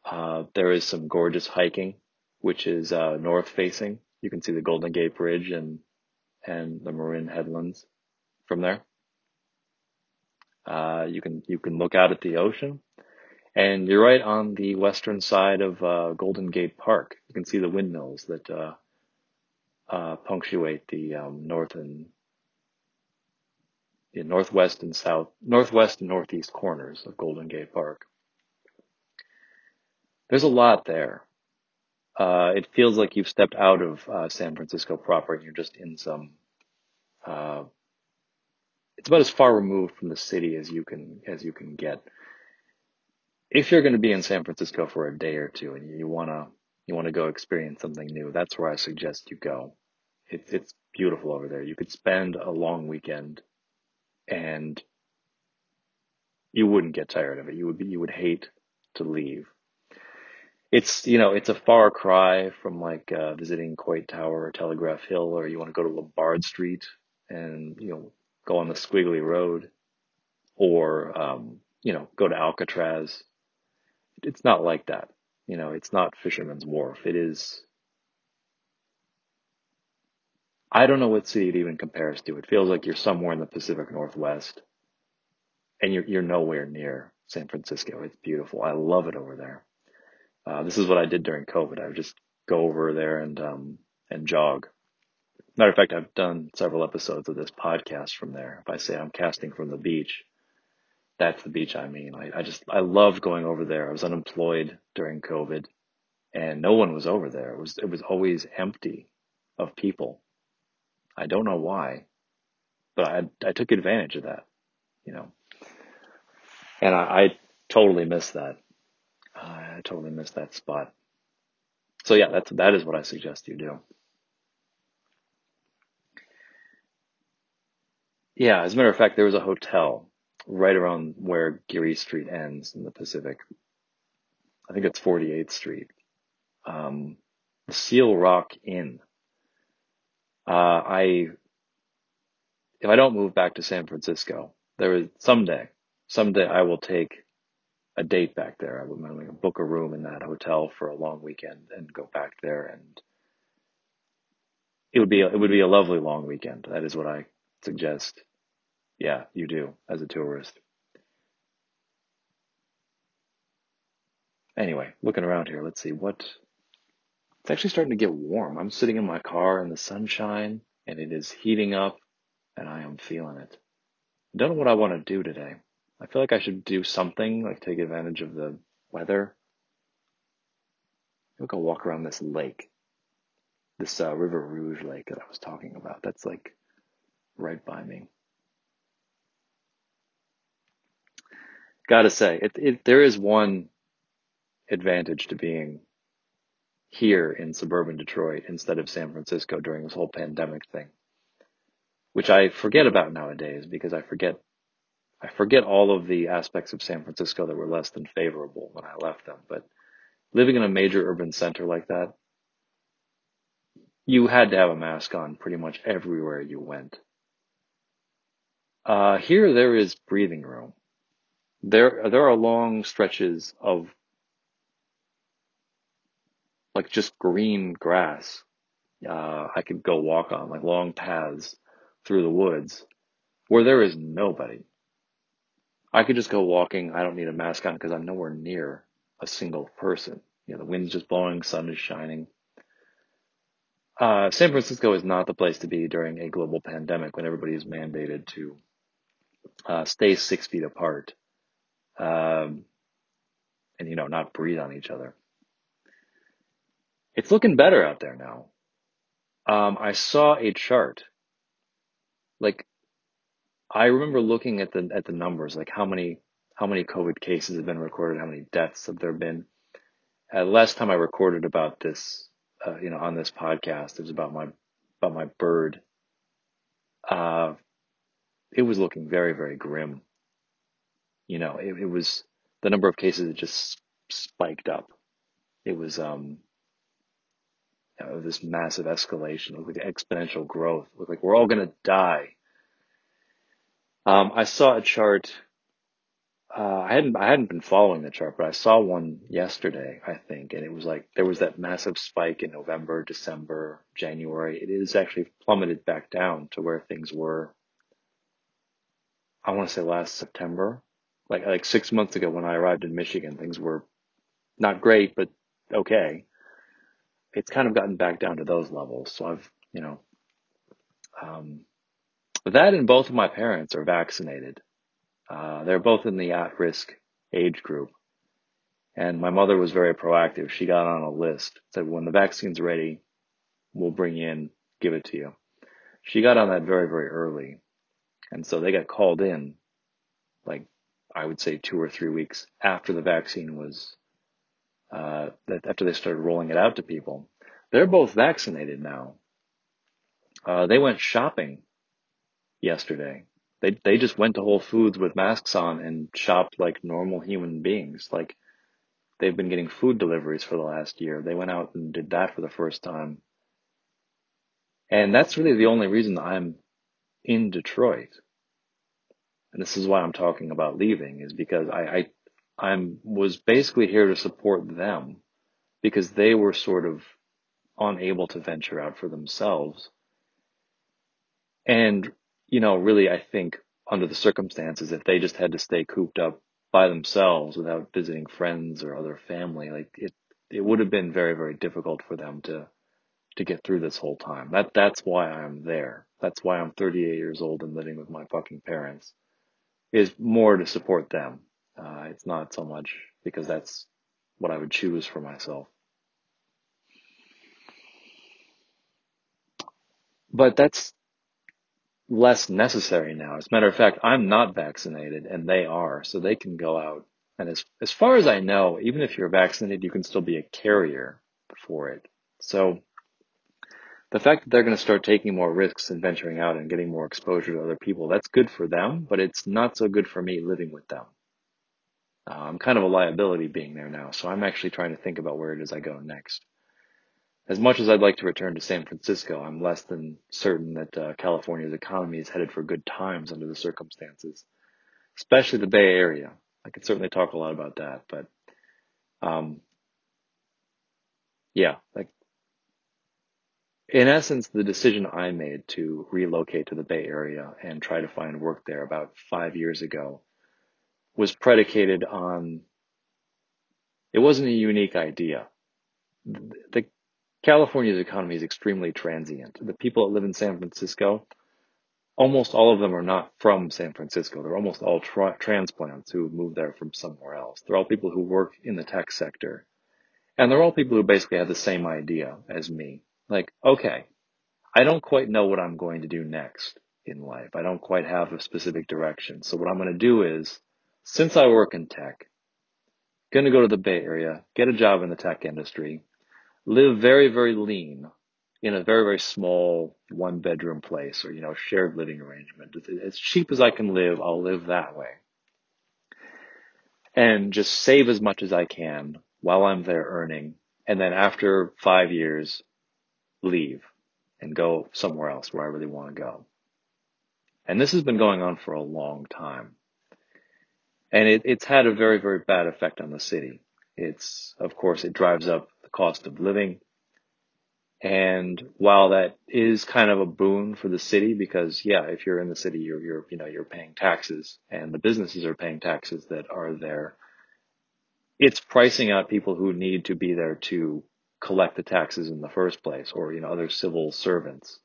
[0.05, 1.95] uh, there is some gorgeous hiking,
[2.39, 3.99] which is uh, north facing.
[4.21, 5.79] You can see the Golden Gate Bridge and
[6.45, 7.85] and the Marin Headlands
[8.47, 8.81] from there.
[10.65, 12.79] Uh, you can you can look out at the ocean,
[13.55, 17.15] and you're right on the western side of uh, Golden Gate Park.
[17.27, 18.73] You can see the windmills that uh,
[19.89, 22.05] uh, punctuate the um, north and
[24.13, 28.05] the northwest and south, northwest and northeast corners of Golden Gate Park.
[30.31, 31.25] There's a lot there.
[32.17, 35.75] Uh, it feels like you've stepped out of uh, San Francisco proper and you're just
[35.75, 36.31] in some.
[37.27, 37.63] Uh,
[38.97, 42.01] it's about as far removed from the city as you can as you can get.
[43.49, 46.07] If you're going to be in San Francisco for a day or two and you
[46.07, 46.47] wanna
[46.87, 49.75] you wanna go experience something new, that's where I suggest you go.
[50.29, 51.61] It's it's beautiful over there.
[51.61, 53.41] You could spend a long weekend,
[54.29, 54.81] and
[56.53, 57.55] you wouldn't get tired of it.
[57.55, 58.49] You would be, you would hate
[58.95, 59.47] to leave
[60.71, 65.03] it's you know it's a far cry from like uh, visiting Coit Tower or Telegraph
[65.05, 66.85] Hill, or you want to go to Lombard Street
[67.29, 68.11] and you know
[68.47, 69.69] go on the Squiggly Road,
[70.57, 73.23] or um, you know go to Alcatraz.
[74.23, 75.09] It's not like that.
[75.47, 77.05] You know, it's not Fisherman's Wharf.
[77.05, 77.61] It is
[80.71, 82.37] I don't know what city it even compares to.
[82.37, 84.61] It feels like you're somewhere in the Pacific Northwest
[85.81, 88.03] and you're, you're nowhere near San Francisco.
[88.03, 88.63] It's beautiful.
[88.63, 89.63] I love it over there.
[90.45, 91.79] Uh, this is what I did during COVID.
[91.79, 92.15] I would just
[92.47, 93.77] go over there and, um,
[94.09, 94.67] and jog.
[95.57, 98.63] Matter of fact, I've done several episodes of this podcast from there.
[98.65, 100.23] If I say I'm casting from the beach,
[101.19, 102.15] that's the beach I mean.
[102.15, 103.89] I, I just, I loved going over there.
[103.89, 105.65] I was unemployed during COVID
[106.33, 107.53] and no one was over there.
[107.53, 109.07] It was, it was always empty
[109.57, 110.21] of people.
[111.17, 112.05] I don't know why,
[112.95, 114.45] but I, I took advantage of that,
[115.05, 115.27] you know,
[116.81, 117.37] and I, I
[117.69, 118.57] totally missed that.
[119.81, 120.93] I totally missed that spot.
[122.03, 123.79] So yeah, that's, that is what I suggest you do.
[128.35, 130.07] Yeah, as a matter of fact, there was a hotel
[130.45, 133.39] right around where Geary Street ends in the Pacific.
[134.69, 135.87] I think it's 48th Street.
[136.65, 137.17] Um,
[137.67, 138.99] the Seal Rock Inn.
[140.47, 141.27] Uh, I,
[142.79, 145.69] if I don't move back to San Francisco, there is someday,
[146.07, 147.23] someday I will take
[148.01, 148.81] a date back there.
[148.81, 152.09] I would like, book a room in that hotel for a long weekend and go
[152.11, 153.01] back there and
[154.91, 156.67] it would be, a, it would be a lovely long weekend.
[156.69, 157.25] That is what I
[157.63, 158.21] suggest.
[158.99, 160.51] Yeah, you do as a tourist.
[164.57, 166.25] Anyway, looking around here, let's see what,
[167.41, 168.57] it's actually starting to get warm.
[168.57, 171.97] I'm sitting in my car in the sunshine and it is heating up
[172.57, 173.57] and I am feeling it.
[174.35, 175.55] Don't know what I want to do today.
[176.01, 178.57] I feel like I should do something, like take advantage of the
[178.91, 179.35] weather.
[181.39, 182.69] Maybe go walk around this lake,
[183.77, 185.99] this uh, River Rouge lake that I was talking about.
[186.01, 186.55] That's like
[187.37, 188.07] right by me.
[191.87, 193.69] Gotta say, it, it, there is one
[194.69, 195.81] advantage to being
[196.89, 200.87] here in suburban Detroit instead of San Francisco during this whole pandemic thing,
[202.13, 204.35] which I forget about nowadays because I forget
[205.23, 208.85] I forget all of the aspects of San Francisco that were less than favorable when
[208.85, 209.37] I left them.
[209.47, 209.67] But
[210.33, 212.13] living in a major urban center like that,
[214.05, 216.99] you had to have a mask on pretty much everywhere you went.
[218.85, 220.73] Uh, here there is breathing room.
[221.61, 223.87] There, there are long stretches of
[226.73, 228.43] like just green grass.
[229.07, 231.55] Uh, I could go walk on like long paths
[232.05, 232.85] through the woods
[233.49, 234.63] where there is nobody.
[235.93, 236.91] I could just go walking.
[236.93, 238.85] I don't need a mask on because I'm nowhere near
[239.21, 240.21] a single person.
[240.47, 242.27] You know, the wind's just blowing, sun is shining.
[243.99, 247.53] Uh, San Francisco is not the place to be during a global pandemic when everybody
[247.53, 248.57] is mandated to
[249.65, 251.13] uh, stay six feet apart
[251.99, 252.65] um,
[253.79, 255.15] and, you know, not breathe on each other.
[257.15, 258.45] It's looking better out there now.
[259.53, 261.03] Um, I saw a chart.
[262.39, 262.65] Like,
[263.73, 266.17] I remember looking at the at the numbers, like how many
[266.55, 269.45] how many COVID cases have been recorded, how many deaths have there been.
[270.33, 272.27] Uh, last time I recorded about this,
[272.65, 274.47] uh, you know, on this podcast, it was about my
[275.01, 275.81] about my bird.
[277.09, 277.53] Uh,
[278.51, 280.01] it was looking very very grim.
[281.27, 282.25] You know, it, it was
[282.61, 284.91] the number of cases just spiked up.
[285.63, 286.39] It was um,
[287.99, 290.87] you know, this massive escalation, with exponential growth.
[290.93, 292.35] It looked like we're all gonna die.
[294.05, 295.33] Um, I saw a chart.
[296.55, 300.15] Uh, I hadn't I hadn't been following the chart, but I saw one yesterday, I
[300.15, 304.59] think, and it was like there was that massive spike in November, December, January.
[304.61, 307.53] It is actually plummeted back down to where things were.
[309.45, 310.81] I want to say last September,
[311.29, 313.85] like like six months ago when I arrived in Michigan, things were
[314.59, 315.29] not great, but
[315.73, 316.25] okay.
[317.33, 319.11] It's kind of gotten back down to those levels.
[319.13, 319.99] So I've, you know,
[321.21, 321.61] um,
[322.45, 324.61] that and both of my parents are vaccinated.
[325.29, 326.91] Uh, they're both in the at-risk
[327.33, 327.91] age group.
[328.95, 330.49] And my mother was very proactive.
[330.49, 332.99] She got on a list, said, when the vaccine's ready,
[333.73, 334.49] we'll bring you in,
[334.81, 335.33] give it to you.
[336.03, 337.59] She got on that very, very early.
[338.31, 339.53] And so they got called in,
[340.45, 340.65] like,
[341.15, 343.95] I would say two or three weeks after the vaccine was,
[344.91, 345.29] uh,
[345.65, 347.29] after they started rolling it out to people.
[347.71, 349.15] They're both vaccinated now.
[350.45, 351.59] Uh, they went shopping
[352.61, 353.25] yesterday.
[353.61, 357.61] They they just went to Whole Foods with masks on and shopped like normal human
[357.63, 358.09] beings.
[358.11, 358.35] Like
[359.19, 361.23] they've been getting food deliveries for the last year.
[361.23, 363.19] They went out and did that for the first time.
[364.89, 366.55] And that's really the only reason I'm
[367.25, 368.09] in Detroit.
[369.53, 372.07] And this is why I'm talking about leaving is because I, I
[372.59, 375.17] I'm was basically here to support them
[375.83, 377.03] because they were sort of
[377.79, 379.89] unable to venture out for themselves
[381.65, 382.11] And,
[382.51, 383.57] you know, really, I think
[383.89, 386.39] under the circumstances, if they just had to stay cooped up
[386.71, 390.13] by themselves without visiting friends or other family, like it,
[390.51, 392.67] it would have been very, very difficult for them to,
[393.37, 394.49] to get through this whole time.
[394.51, 396.05] That, that's why I'm there.
[396.21, 399.13] That's why I'm 38 years old and living with my fucking parents
[399.93, 401.39] is more to support them.
[401.77, 403.87] Uh, it's not so much because that's
[404.39, 405.67] what I would choose for myself.
[410.33, 410.93] But that's
[412.11, 413.37] less necessary now.
[413.37, 416.77] As a matter of fact, I'm not vaccinated and they are, so they can go
[416.77, 417.05] out.
[417.39, 420.37] And as, as far as I know, even if you're vaccinated, you can still be
[420.37, 421.21] a carrier
[421.65, 422.05] for it.
[422.41, 422.79] So
[424.11, 426.89] the fact that they're going to start taking more risks and venturing out and getting
[426.89, 430.21] more exposure to other people, that's good for them, but it's not so good for
[430.21, 431.05] me living with them.
[432.29, 435.17] Uh, I'm kind of a liability being there now, so I'm actually trying to think
[435.17, 436.45] about where it is I go next.
[437.51, 440.97] As much as I'd like to return to San Francisco, I'm less than certain that
[440.97, 444.45] uh, California's economy is headed for good times under the circumstances,
[445.19, 446.31] especially the Bay Area.
[446.65, 448.27] I could certainly talk a lot about that, but
[449.21, 449.59] um,
[451.53, 452.07] yeah, like
[453.89, 458.07] in essence, the decision I made to relocate to the Bay Area and try to
[458.07, 460.21] find work there about five years ago
[461.17, 462.61] was predicated on
[464.13, 465.47] it wasn't a unique idea.
[466.23, 466.85] The
[467.43, 469.57] California's economy is extremely transient.
[469.59, 471.25] The people that live in San Francisco,
[472.15, 474.43] almost all of them are not from San Francisco.
[474.43, 477.61] They're almost all tra- transplants who moved there from somewhere else.
[477.65, 479.65] They're all people who work in the tech sector.
[480.37, 483.01] And they're all people who basically have the same idea as me.
[483.27, 484.05] Like, okay,
[484.75, 487.55] I don't quite know what I'm going to do next in life.
[487.55, 489.41] I don't quite have a specific direction.
[489.41, 490.59] So what I'm going to do is,
[491.03, 492.25] since I work in tech,
[493.33, 496.03] going to go to the Bay Area, get a job in the tech industry,
[496.65, 498.09] live very, very lean
[498.61, 502.75] in a very, very small one bedroom place or, you know, shared living arrangement.
[503.03, 505.07] As cheap as I can live, I'll live that way.
[507.15, 510.55] And just save as much as I can while I'm there earning.
[510.87, 512.61] And then after five years,
[513.41, 513.81] leave
[514.39, 516.45] and go somewhere else where I really want to go.
[517.65, 519.75] And this has been going on for a long time.
[521.11, 523.61] And it, it's had a very, very bad effect on the city.
[523.97, 526.79] It's, of course, it drives up cost of living.
[528.03, 532.39] And while that is kind of a boon for the city, because yeah, if you're
[532.39, 535.79] in the city, you're, you're, you know, you're paying taxes and the businesses are paying
[535.79, 537.15] taxes that are there.
[538.39, 541.03] It's pricing out people who need to be there to
[541.41, 544.79] collect the taxes in the first place or, you know, other civil servants,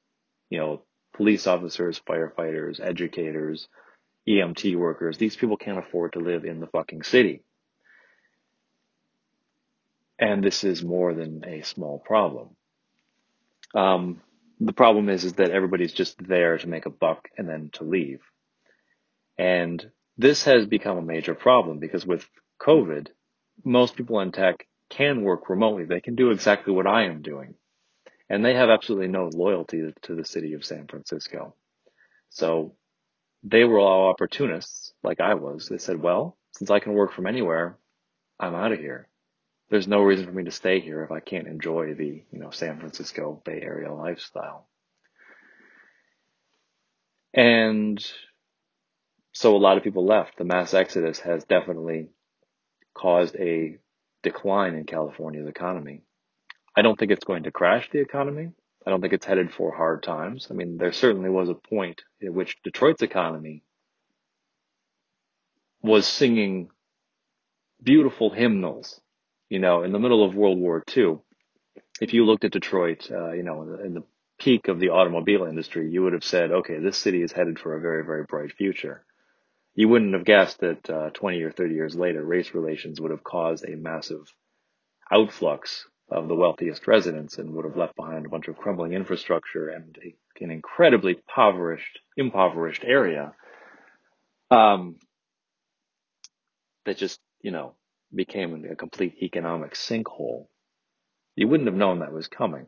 [0.51, 0.83] you know,
[1.15, 3.69] police officers, firefighters, educators,
[4.29, 5.17] EMT workers.
[5.17, 7.45] These people can't afford to live in the fucking city.
[10.19, 12.57] And this is more than a small problem.
[13.75, 14.23] Um,
[14.59, 17.85] the problem is, is that everybody's just there to make a buck and then to
[17.85, 18.21] leave.
[19.37, 22.27] And this has become a major problem because with
[22.61, 23.09] COVID,
[23.65, 25.85] most people in tech can work remotely.
[25.85, 27.55] They can do exactly what I am doing.
[28.31, 31.55] And they have absolutely no loyalty to the city of San Francisco.
[32.31, 32.75] So
[33.43, 35.69] they were all opportunists like I was.
[35.69, 37.77] They said, well, since I can work from anywhere,
[38.41, 39.09] I'm out of here
[39.71, 42.51] there's no reason for me to stay here if I can't enjoy the, you know,
[42.51, 44.69] San Francisco Bay Area lifestyle.
[47.35, 48.05] And
[49.33, 50.39] so a lot of people left.
[50.39, 52.09] The mass exodus has definitely
[52.95, 53.79] caused a
[54.23, 56.03] decline in California's economy.
[56.75, 58.53] I don't think it's going to crash the economy.
[58.87, 60.47] I don't think it's headed for hard times.
[60.51, 63.65] I mean, there certainly was a point in which Detroit's economy
[65.83, 66.71] was singing
[67.83, 69.01] beautiful hymnals
[69.49, 71.19] you know, in the middle of World War II,
[72.01, 74.03] if you looked at Detroit, uh, you know, in the,
[74.39, 77.75] peak of the automobile industry, you would have said, okay, this city is headed for
[77.75, 79.05] a very, very bright future.
[79.75, 83.25] You wouldn't have guessed that uh, 20 or 30 years later, race relations would have
[83.25, 84.33] caused a massive
[85.13, 89.69] outflux of the wealthiest residents and would have left behind a bunch of crumbling infrastructure
[89.69, 93.33] and a, an incredibly impoverished, impoverished area
[94.51, 94.97] um,
[96.85, 97.75] that just, you know,
[98.17, 100.47] became a complete economic sinkhole.
[101.37, 102.67] You wouldn't have known that was coming.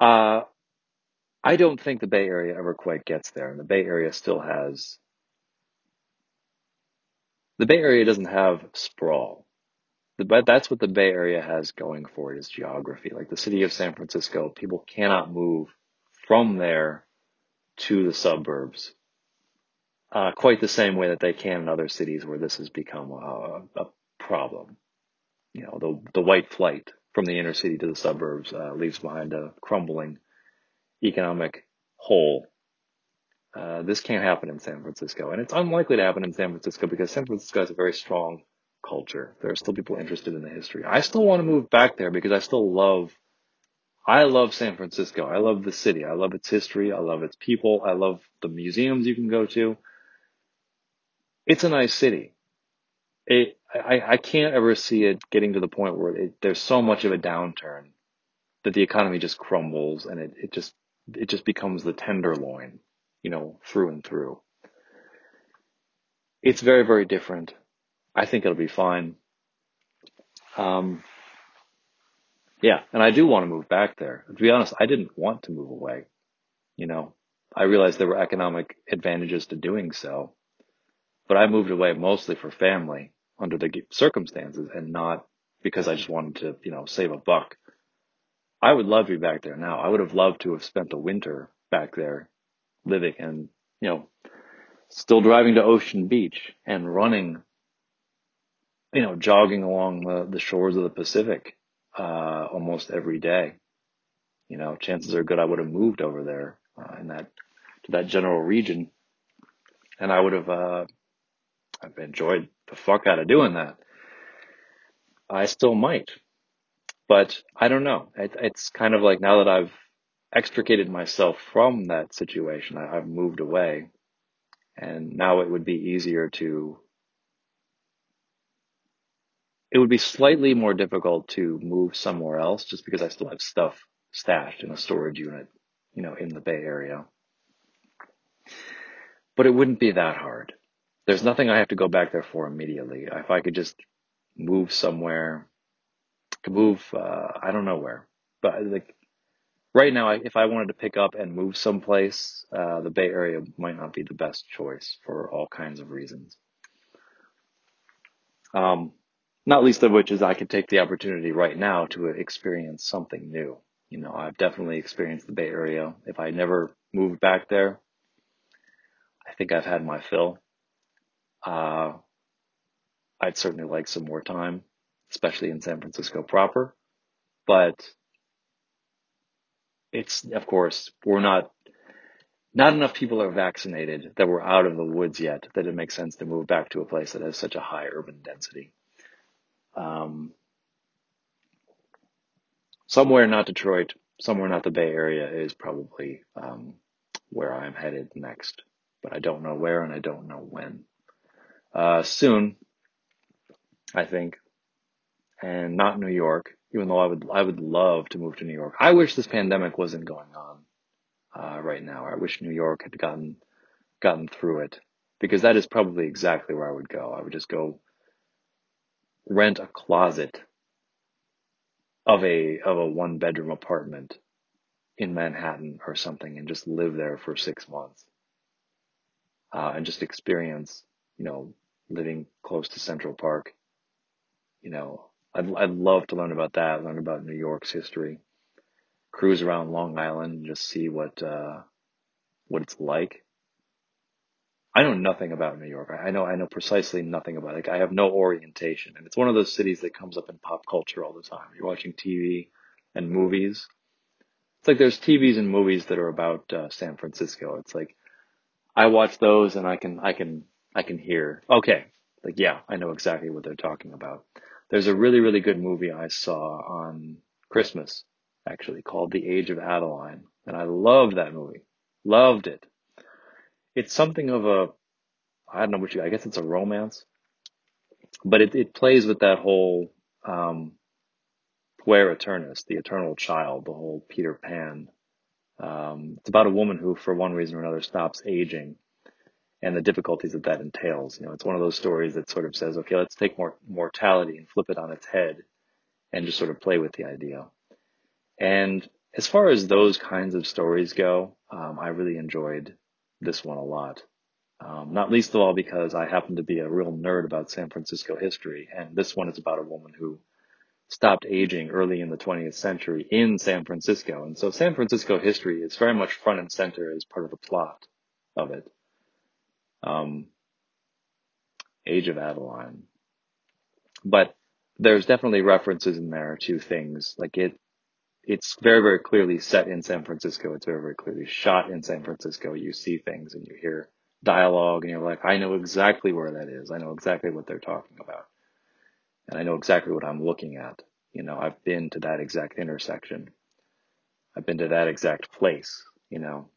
[0.00, 0.42] Uh,
[1.44, 4.40] I don't think the Bay Area ever quite gets there, and the Bay Area still
[4.40, 4.98] has.
[7.58, 9.44] The Bay Area doesn't have sprawl.
[10.18, 13.10] But that's what the Bay Area has going for it is geography.
[13.14, 15.68] Like the city of San Francisco, people cannot move
[16.26, 17.04] from there
[17.78, 18.92] to the suburbs
[20.12, 23.10] uh, quite the same way that they can in other cities where this has become
[23.10, 23.84] a, a
[24.18, 24.76] problem.
[25.54, 28.98] You know, the the white flight from the inner city to the suburbs uh, leaves
[28.98, 30.18] behind a crumbling
[31.02, 31.64] economic
[31.96, 32.46] hole,
[33.56, 35.30] uh, this can't happen in San Francisco.
[35.30, 38.42] And it's unlikely to happen in San Francisco because San Francisco has a very strong
[38.86, 39.36] culture.
[39.42, 40.84] There are still people interested in the history.
[40.86, 43.12] I still want to move back there because I still love,
[44.06, 45.26] I love San Francisco.
[45.26, 46.04] I love the city.
[46.04, 46.92] I love its history.
[46.92, 47.82] I love its people.
[47.84, 49.76] I love the museums you can go to.
[51.48, 52.34] It's a nice city.
[53.26, 56.82] It, I, I can't ever see it getting to the point where it, there's so
[56.82, 57.88] much of a downturn
[58.64, 60.74] that the economy just crumbles and it, it just,
[61.14, 62.80] it just becomes the tenderloin,
[63.22, 64.40] you know, through and through.
[66.42, 67.54] It's very, very different.
[68.14, 69.16] I think it'll be fine.
[70.56, 71.02] Um,
[72.60, 74.24] yeah, and I do want to move back there.
[74.28, 76.04] To be honest, I didn't want to move away.
[76.76, 77.14] You know,
[77.56, 80.32] I realized there were economic advantages to doing so,
[81.28, 85.26] but I moved away mostly for family under the circumstances and not
[85.62, 87.56] because I just wanted to, you know, save a buck.
[88.60, 89.78] I would love to be back there now.
[89.78, 92.28] I would have loved to have spent the winter back there
[92.84, 93.48] living and,
[93.80, 94.08] you know,
[94.88, 97.42] still driving to Ocean Beach and running
[98.92, 101.56] you know, jogging along the, the shores of the Pacific
[101.98, 103.54] uh, almost every day.
[104.48, 107.30] You know, chances are good I would have moved over there uh, in that
[107.84, 108.90] to that general region,
[110.00, 110.86] and I would have uh,
[111.82, 113.76] I've enjoyed the fuck out of doing that.
[115.30, 116.10] I still might,
[117.08, 118.10] but I don't know.
[118.16, 119.72] It, it's kind of like now that I've
[120.34, 123.88] extricated myself from that situation, I, I've moved away,
[124.76, 126.78] and now it would be easier to
[129.70, 133.42] it would be slightly more difficult to move somewhere else just because I still have
[133.42, 133.78] stuff
[134.12, 135.46] stashed in a storage unit,
[135.94, 137.04] you know, in the Bay Area.
[139.36, 140.54] But it wouldn't be that hard.
[141.08, 143.06] There's nothing I have to go back there for immediately.
[143.10, 143.74] If I could just
[144.36, 145.48] move somewhere,
[146.46, 148.06] move, uh, I don't know where,
[148.42, 148.94] but like
[149.74, 153.40] right now, if I wanted to pick up and move someplace, uh, the Bay Area
[153.56, 156.36] might not be the best choice for all kinds of reasons.
[158.52, 158.92] Um,
[159.46, 163.32] not least of which is I could take the opportunity right now to experience something
[163.32, 163.56] new.
[163.88, 165.94] You know, I've definitely experienced the Bay Area.
[166.04, 167.80] If I never moved back there,
[169.26, 170.38] I think I've had my fill.
[171.44, 171.92] Uh,
[173.20, 174.62] I'd certainly like some more time,
[175.10, 176.74] especially in San Francisco proper.
[177.46, 177.82] But
[179.92, 181.50] it's, of course, we're not,
[182.54, 185.94] not enough people are vaccinated that we're out of the woods yet that it makes
[185.94, 188.72] sense to move back to a place that has such a high urban density.
[189.76, 190.32] Um,
[192.86, 196.74] somewhere not Detroit, somewhere not the Bay Area is probably um,
[197.30, 198.62] where I'm headed next,
[199.02, 200.84] but I don't know where and I don't know when.
[201.78, 202.56] Uh, soon,
[203.94, 204.36] I think,
[205.40, 206.50] and not New York.
[206.74, 208.74] Even though I would, I would love to move to New York.
[208.80, 210.58] I wish this pandemic wasn't going on
[211.38, 212.04] uh, right now.
[212.04, 213.36] I wish New York had gotten
[214.02, 214.80] gotten through it
[215.20, 217.14] because that is probably exactly where I would go.
[217.16, 217.78] I would just go
[219.28, 220.40] rent a closet
[222.04, 224.18] of a of a one bedroom apartment
[224.98, 228.04] in Manhattan or something and just live there for six months
[229.52, 230.82] uh, and just experience,
[231.18, 231.54] you know,
[231.90, 233.54] living close to Central Park.
[234.62, 238.18] You know, I'd I'd love to learn about that, learn about New York's history,
[239.12, 241.62] cruise around Long Island, and just see what uh,
[242.48, 243.24] what it's like.
[244.74, 245.90] I know nothing about New York.
[245.90, 247.56] I know I know precisely nothing about it.
[247.56, 250.38] Like I have no orientation, and it's one of those cities that comes up in
[250.38, 251.48] pop culture all the time.
[251.56, 252.48] You're watching TV
[252.94, 253.66] and movies.
[254.60, 257.56] It's like there's TVs and movies that are about uh, San Francisco.
[257.56, 257.96] It's like
[258.74, 260.44] I watch those and I can I can
[260.78, 261.42] I can hear.
[261.50, 261.86] Okay,
[262.24, 264.24] like yeah, I know exactly what they're talking about.
[264.70, 267.18] There's a really really good movie I saw on
[267.50, 268.04] Christmas
[268.48, 270.24] actually called The Age of Adaline.
[270.46, 271.64] and I loved that movie.
[272.04, 272.64] Loved it
[273.78, 274.66] it's something of a
[275.52, 277.04] I don't know what you I guess it's a romance,
[278.24, 279.92] but it it plays with that whole
[280.26, 280.72] um,
[281.80, 284.88] puer aeternus, the eternal child, the whole Peter Pan.
[285.60, 288.76] Um, it's about a woman who, for one reason or another, stops aging,
[289.62, 291.18] and the difficulties that that entails.
[291.18, 293.56] You know, it's one of those stories that sort of says, okay, let's take more
[293.68, 295.38] mortality and flip it on its head,
[296.12, 297.46] and just sort of play with the idea.
[298.38, 302.74] And as far as those kinds of stories go, um, I really enjoyed
[303.20, 304.02] this one a lot.
[304.60, 307.70] Um, not least of all because I happen to be a real nerd about San
[307.70, 310.18] Francisco history, and this one is about a woman who
[310.88, 314.24] stopped aging early in the 20th century in San Francisco.
[314.24, 317.36] And so San Francisco history is very much front and center as part of the
[317.36, 317.86] plot
[318.36, 318.64] of it.
[319.82, 320.26] Um,
[321.86, 322.82] Age of Adaline.
[324.04, 324.36] But
[324.78, 327.58] there's definitely references in there to things like it,
[328.22, 330.54] it's very, very clearly set in San Francisco.
[330.54, 332.54] It's very, very clearly shot in San Francisco.
[332.54, 333.88] You see things and you hear
[334.22, 336.70] dialogue and you're like, I know exactly where that is.
[336.70, 338.26] I know exactly what they're talking about.
[339.28, 340.82] And I know exactly what I'm looking at.
[341.12, 343.30] You know, I've been to that exact intersection.
[344.36, 346.50] I've been to that exact place, you know.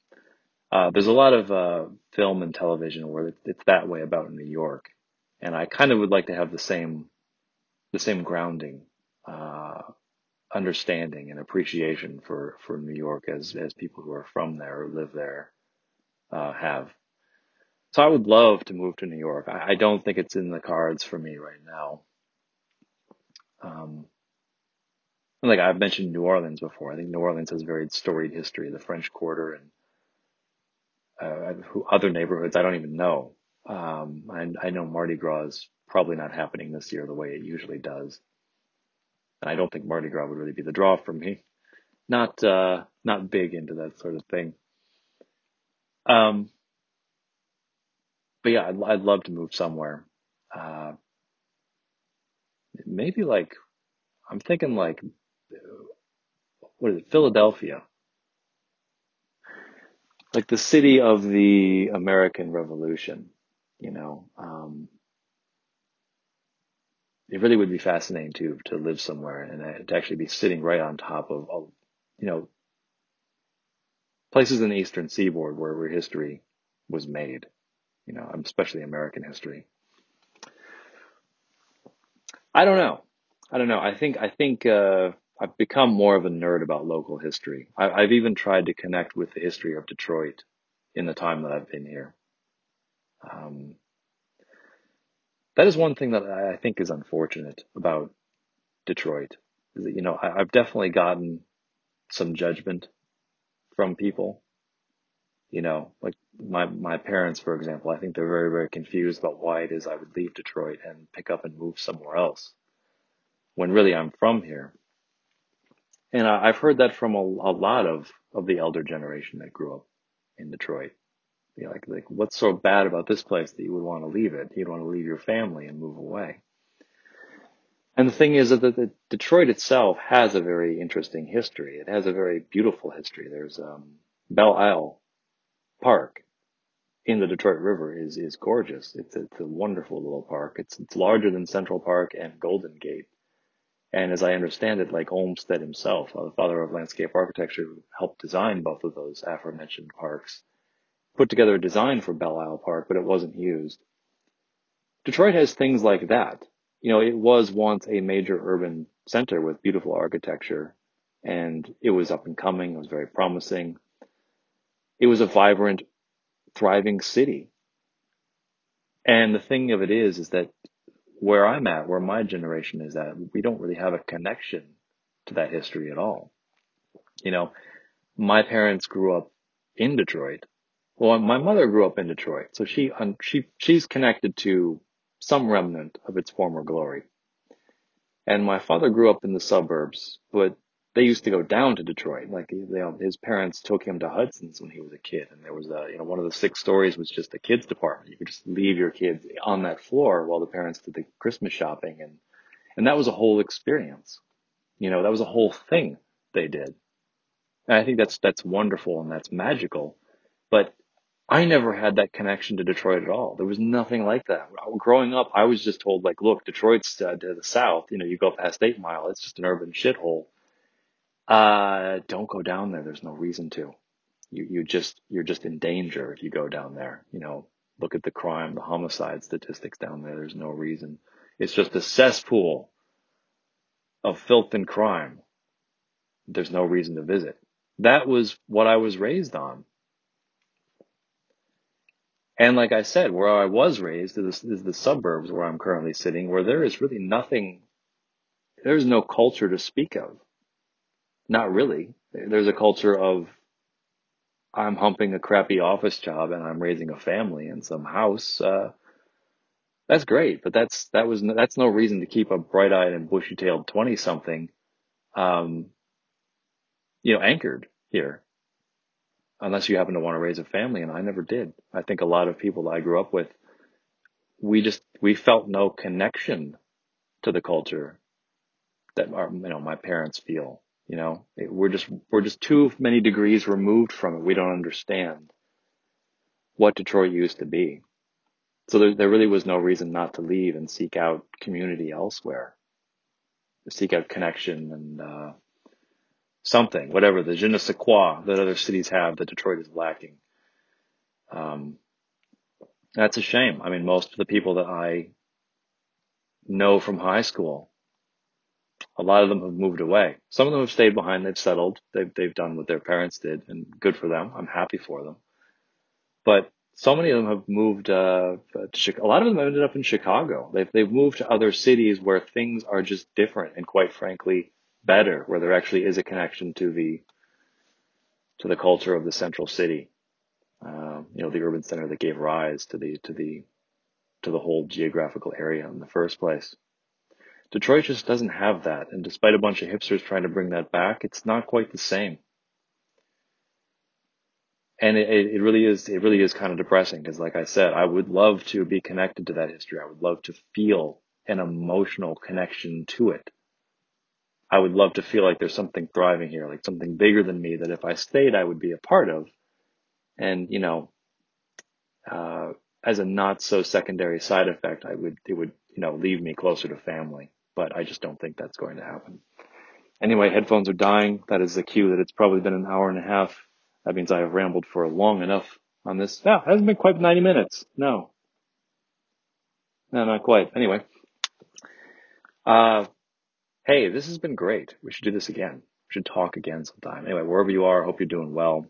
[0.72, 4.45] Uh, there's a lot of uh, film and television where it's that way about New
[4.45, 4.89] York,
[5.41, 7.09] and I kind of would like to have the same,
[7.91, 8.84] the same grounding,
[9.28, 9.82] uh,
[10.53, 14.88] understanding and appreciation for for New York as as people who are from there or
[14.88, 15.51] live there
[16.32, 16.89] uh, have.
[17.93, 19.49] So I would love to move to New York.
[19.49, 22.01] I, I don't think it's in the cards for me right now.
[23.61, 24.05] Um,
[25.43, 26.93] like I've mentioned New Orleans before.
[26.93, 29.69] I think New Orleans has a very storied history, the French Quarter and
[31.22, 31.53] uh,
[31.91, 33.34] other neighborhoods I don't even know.
[33.67, 37.45] Um, I, I know Mardi Gras is probably not happening this year the way it
[37.45, 38.19] usually does,
[39.41, 41.43] and I don't think Mardi Gras would really be the draw for me.
[42.09, 44.53] Not uh, not big into that sort of thing.
[46.07, 46.49] Um,
[48.43, 50.03] but yeah, I'd, I'd love to move somewhere.
[50.53, 50.93] Uh,
[52.86, 53.55] maybe like
[54.30, 55.01] I'm thinking like
[56.80, 57.84] what is it, Philadelphia
[60.34, 63.30] like the city of the American Revolution,
[63.80, 64.26] you know.
[64.38, 64.88] Um,
[67.30, 70.82] it really would be fascinating to to live somewhere and to actually be sitting right
[70.82, 71.72] on top of, of
[72.20, 72.50] you know,
[74.32, 76.42] places in the Eastern Seaboard where, where history
[76.90, 77.46] was made,
[78.06, 79.66] you know, especially American history.
[82.54, 83.04] I don't know.
[83.50, 83.80] I don't know.
[83.80, 85.12] I think I think uh,
[85.42, 87.68] I've become more of a nerd about local history.
[87.76, 90.44] I, have even tried to connect with the history of Detroit
[90.94, 92.14] in the time that I've been here.
[93.28, 93.74] Um,
[95.56, 98.14] that is one thing that I think is unfortunate about
[98.86, 99.36] Detroit.
[99.76, 101.39] Is that, you know, I, I've definitely gotten
[102.12, 102.88] some judgment
[103.76, 104.44] from people.
[105.50, 109.42] You know, like my my parents, for example, I think they're very very confused about
[109.42, 112.54] why it is I would leave Detroit and pick up and move somewhere else,
[113.56, 114.74] when really I'm from here.
[116.14, 119.76] And I've heard that from a, a lot of, of the elder generation that grew
[119.76, 119.86] up
[120.38, 120.91] in Detroit.
[121.55, 124.07] You know, like, like, what's so bad about this place that you would want to
[124.07, 124.51] leave it?
[124.55, 126.39] You'd want to leave your family and move away.
[127.97, 131.76] And the thing is that the, the Detroit itself has a very interesting history.
[131.76, 133.28] It has a very beautiful history.
[133.30, 133.95] There's um,
[134.30, 135.01] Belle Isle
[135.82, 136.24] Park
[137.05, 138.95] in the Detroit River is is gorgeous.
[138.95, 140.57] It's it's a wonderful little park.
[140.59, 143.05] It's it's larger than Central Park and Golden Gate.
[143.94, 148.22] And as I understand it, like Olmsted himself, the father of landscape architecture, who helped
[148.22, 150.44] design both of those aforementioned parks,
[151.18, 153.80] put together a design for Belle Isle Park, but it wasn't used.
[155.04, 156.42] Detroit has things like that.
[156.82, 160.74] You know, it was once a major urban center with beautiful architecture,
[161.24, 162.76] and it was up and coming.
[162.76, 163.78] It was very promising.
[165.00, 165.82] It was a vibrant,
[166.56, 167.50] thriving city.
[169.06, 170.50] And the thing of it is, is that
[171.22, 174.63] where I'm at, where my generation is at, we don't really have a connection
[175.28, 176.32] to that history at all.
[177.24, 177.51] You know,
[178.17, 179.32] my parents grew up
[179.78, 180.45] in Detroit.
[180.97, 182.91] Well, my mother grew up in Detroit, so she
[183.22, 184.82] she she's connected to
[185.19, 187.03] some remnant of its former glory.
[188.26, 190.57] And my father grew up in the suburbs, but
[190.93, 192.30] they used to go down to Detroit.
[192.30, 195.43] Like you know, his parents took him to Hudson's when he was a kid, and
[195.43, 198.11] there was a you know one of the six stories was just the kids department.
[198.11, 201.53] You could just leave your kids on that floor while the parents did the Christmas
[201.53, 202.18] shopping, and
[202.76, 204.19] and that was a whole experience.
[204.80, 205.97] You know, that was a whole thing
[206.34, 206.73] they did.
[207.68, 209.95] And I think that's that's wonderful and that's magical.
[210.49, 210.73] But
[211.30, 213.35] I never had that connection to Detroit at all.
[213.35, 214.49] There was nothing like that.
[214.77, 217.85] Growing up, I was just told like, look, Detroit's uh, to the south.
[217.91, 220.26] You know, you go past Eight Mile, it's just an urban shithole
[221.32, 222.84] uh, don't go down there.
[222.84, 223.74] There's no reason to.
[224.32, 227.06] You, you just, you're just in danger if you go down there.
[227.14, 227.48] You know,
[227.80, 230.16] look at the crime, the homicide statistics down there.
[230.16, 230.99] There's no reason.
[231.40, 232.70] It's just a cesspool
[234.03, 235.20] of filth and crime.
[236.28, 237.38] There's no reason to visit.
[237.80, 239.64] That was what I was raised on.
[242.38, 245.94] And like I said, where I was raised is, is the suburbs where I'm currently
[245.94, 247.62] sitting, where there is really nothing,
[248.64, 250.18] there's no culture to speak of.
[251.30, 251.93] Not really.
[252.14, 253.27] There's a culture of
[254.53, 258.41] I'm humping a crappy office job and I'm raising a family in some house.
[258.41, 258.72] Uh,
[259.88, 263.68] that's great, but that's that was that's no reason to keep a bright-eyed and bushy-tailed
[263.68, 264.49] twenty-something,
[265.15, 265.68] um,
[267.03, 268.22] you know, anchored here.
[269.41, 271.53] Unless you happen to want to raise a family, and I never did.
[271.73, 273.27] I think a lot of people that I grew up with,
[274.41, 276.57] we just we felt no connection
[277.23, 277.99] to the culture
[278.95, 280.61] that our you know my parents feel
[280.91, 284.23] You know, it, we're just we're just too many degrees removed from it.
[284.23, 285.31] We don't understand
[286.57, 287.80] what Detroit used to be.
[288.69, 292.57] So there, there really was no reason not to leave and seek out community elsewhere,
[293.69, 295.31] seek out connection and uh,
[296.43, 300.18] something, whatever the je ne sais quoi that other cities have that Detroit is lacking.
[301.31, 301.77] Um,
[302.95, 303.61] that's a shame.
[303.61, 305.11] I mean, most of the people that I
[306.45, 307.70] know from high school,
[308.98, 310.18] a lot of them have moved away.
[310.30, 311.26] Some of them have stayed behind.
[311.26, 311.80] They've settled.
[311.94, 314.32] They've they've done what their parents did, and good for them.
[314.36, 315.16] I'm happy for them.
[316.24, 318.38] But so many of them have moved uh,
[318.72, 319.02] to.
[319.02, 320.49] A lot of them have ended up in Chicago.
[320.53, 324.52] They've they've moved to other cities where things are just different and quite frankly
[324.84, 327.02] better, where there actually is a connection to the
[328.40, 329.90] to the culture of the central city.
[330.66, 333.44] Uh, you know, the urban center that gave rise to the to the
[334.24, 336.56] to the whole geographical area in the first place.
[337.52, 340.72] Detroit just doesn't have that, and despite a bunch of hipsters trying to bring that
[340.72, 342.18] back, it's not quite the same.
[344.80, 347.73] And it, it really is it really is kind of depressing because, like I said,
[347.73, 349.80] I would love to be connected to that history.
[349.80, 353.30] I would love to feel an emotional connection to it.
[354.49, 357.57] I would love to feel like there's something thriving here, like something bigger than me
[357.57, 359.28] that if I stayed, I would be a part of.
[360.18, 360.91] And, you know,
[362.10, 362.53] uh,
[362.84, 366.34] as a not so secondary side effect, I would, it would, you know, leave me
[366.34, 369.19] closer to family, but I just don't think that's going to happen.
[370.02, 371.23] Anyway, headphones are dying.
[371.28, 373.36] That is the cue that it's probably been an hour and a half.
[373.86, 375.45] That means I have rambled for long enough
[375.86, 376.23] on this.
[376.26, 377.65] No, it hasn't been quite 90 minutes.
[377.78, 378.11] No.
[379.91, 380.52] No, not quite.
[380.56, 380.80] Anyway.
[382.45, 382.86] Uh,
[383.65, 384.76] hey, this has been great.
[384.82, 385.56] We should do this again.
[385.56, 387.06] We should talk again sometime.
[387.06, 388.65] Anyway, wherever you are, I hope you're doing well.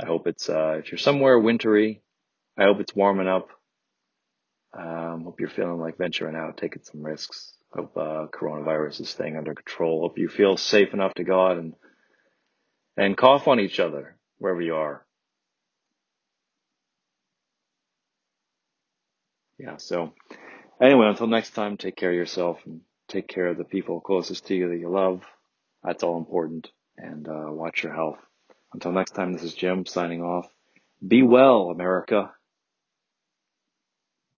[0.00, 2.02] I hope it's, uh, if you're somewhere wintry,
[2.56, 3.48] I hope it's warming up.
[4.74, 7.54] Um, hope you're feeling like venturing out, taking some risks.
[7.74, 10.02] Hope, uh, coronavirus is staying under control.
[10.02, 11.74] Hope you feel safe enough to go out and,
[12.96, 15.04] and cough on each other wherever you are.
[19.58, 19.76] Yeah.
[19.78, 20.12] So
[20.80, 24.46] anyway, until next time, take care of yourself and take care of the people closest
[24.46, 25.22] to you that you love.
[25.82, 26.68] That's all important
[26.98, 28.18] and, uh, watch your health.
[28.74, 30.46] Until next time, this is Jim signing off.
[31.06, 32.32] Be well, America.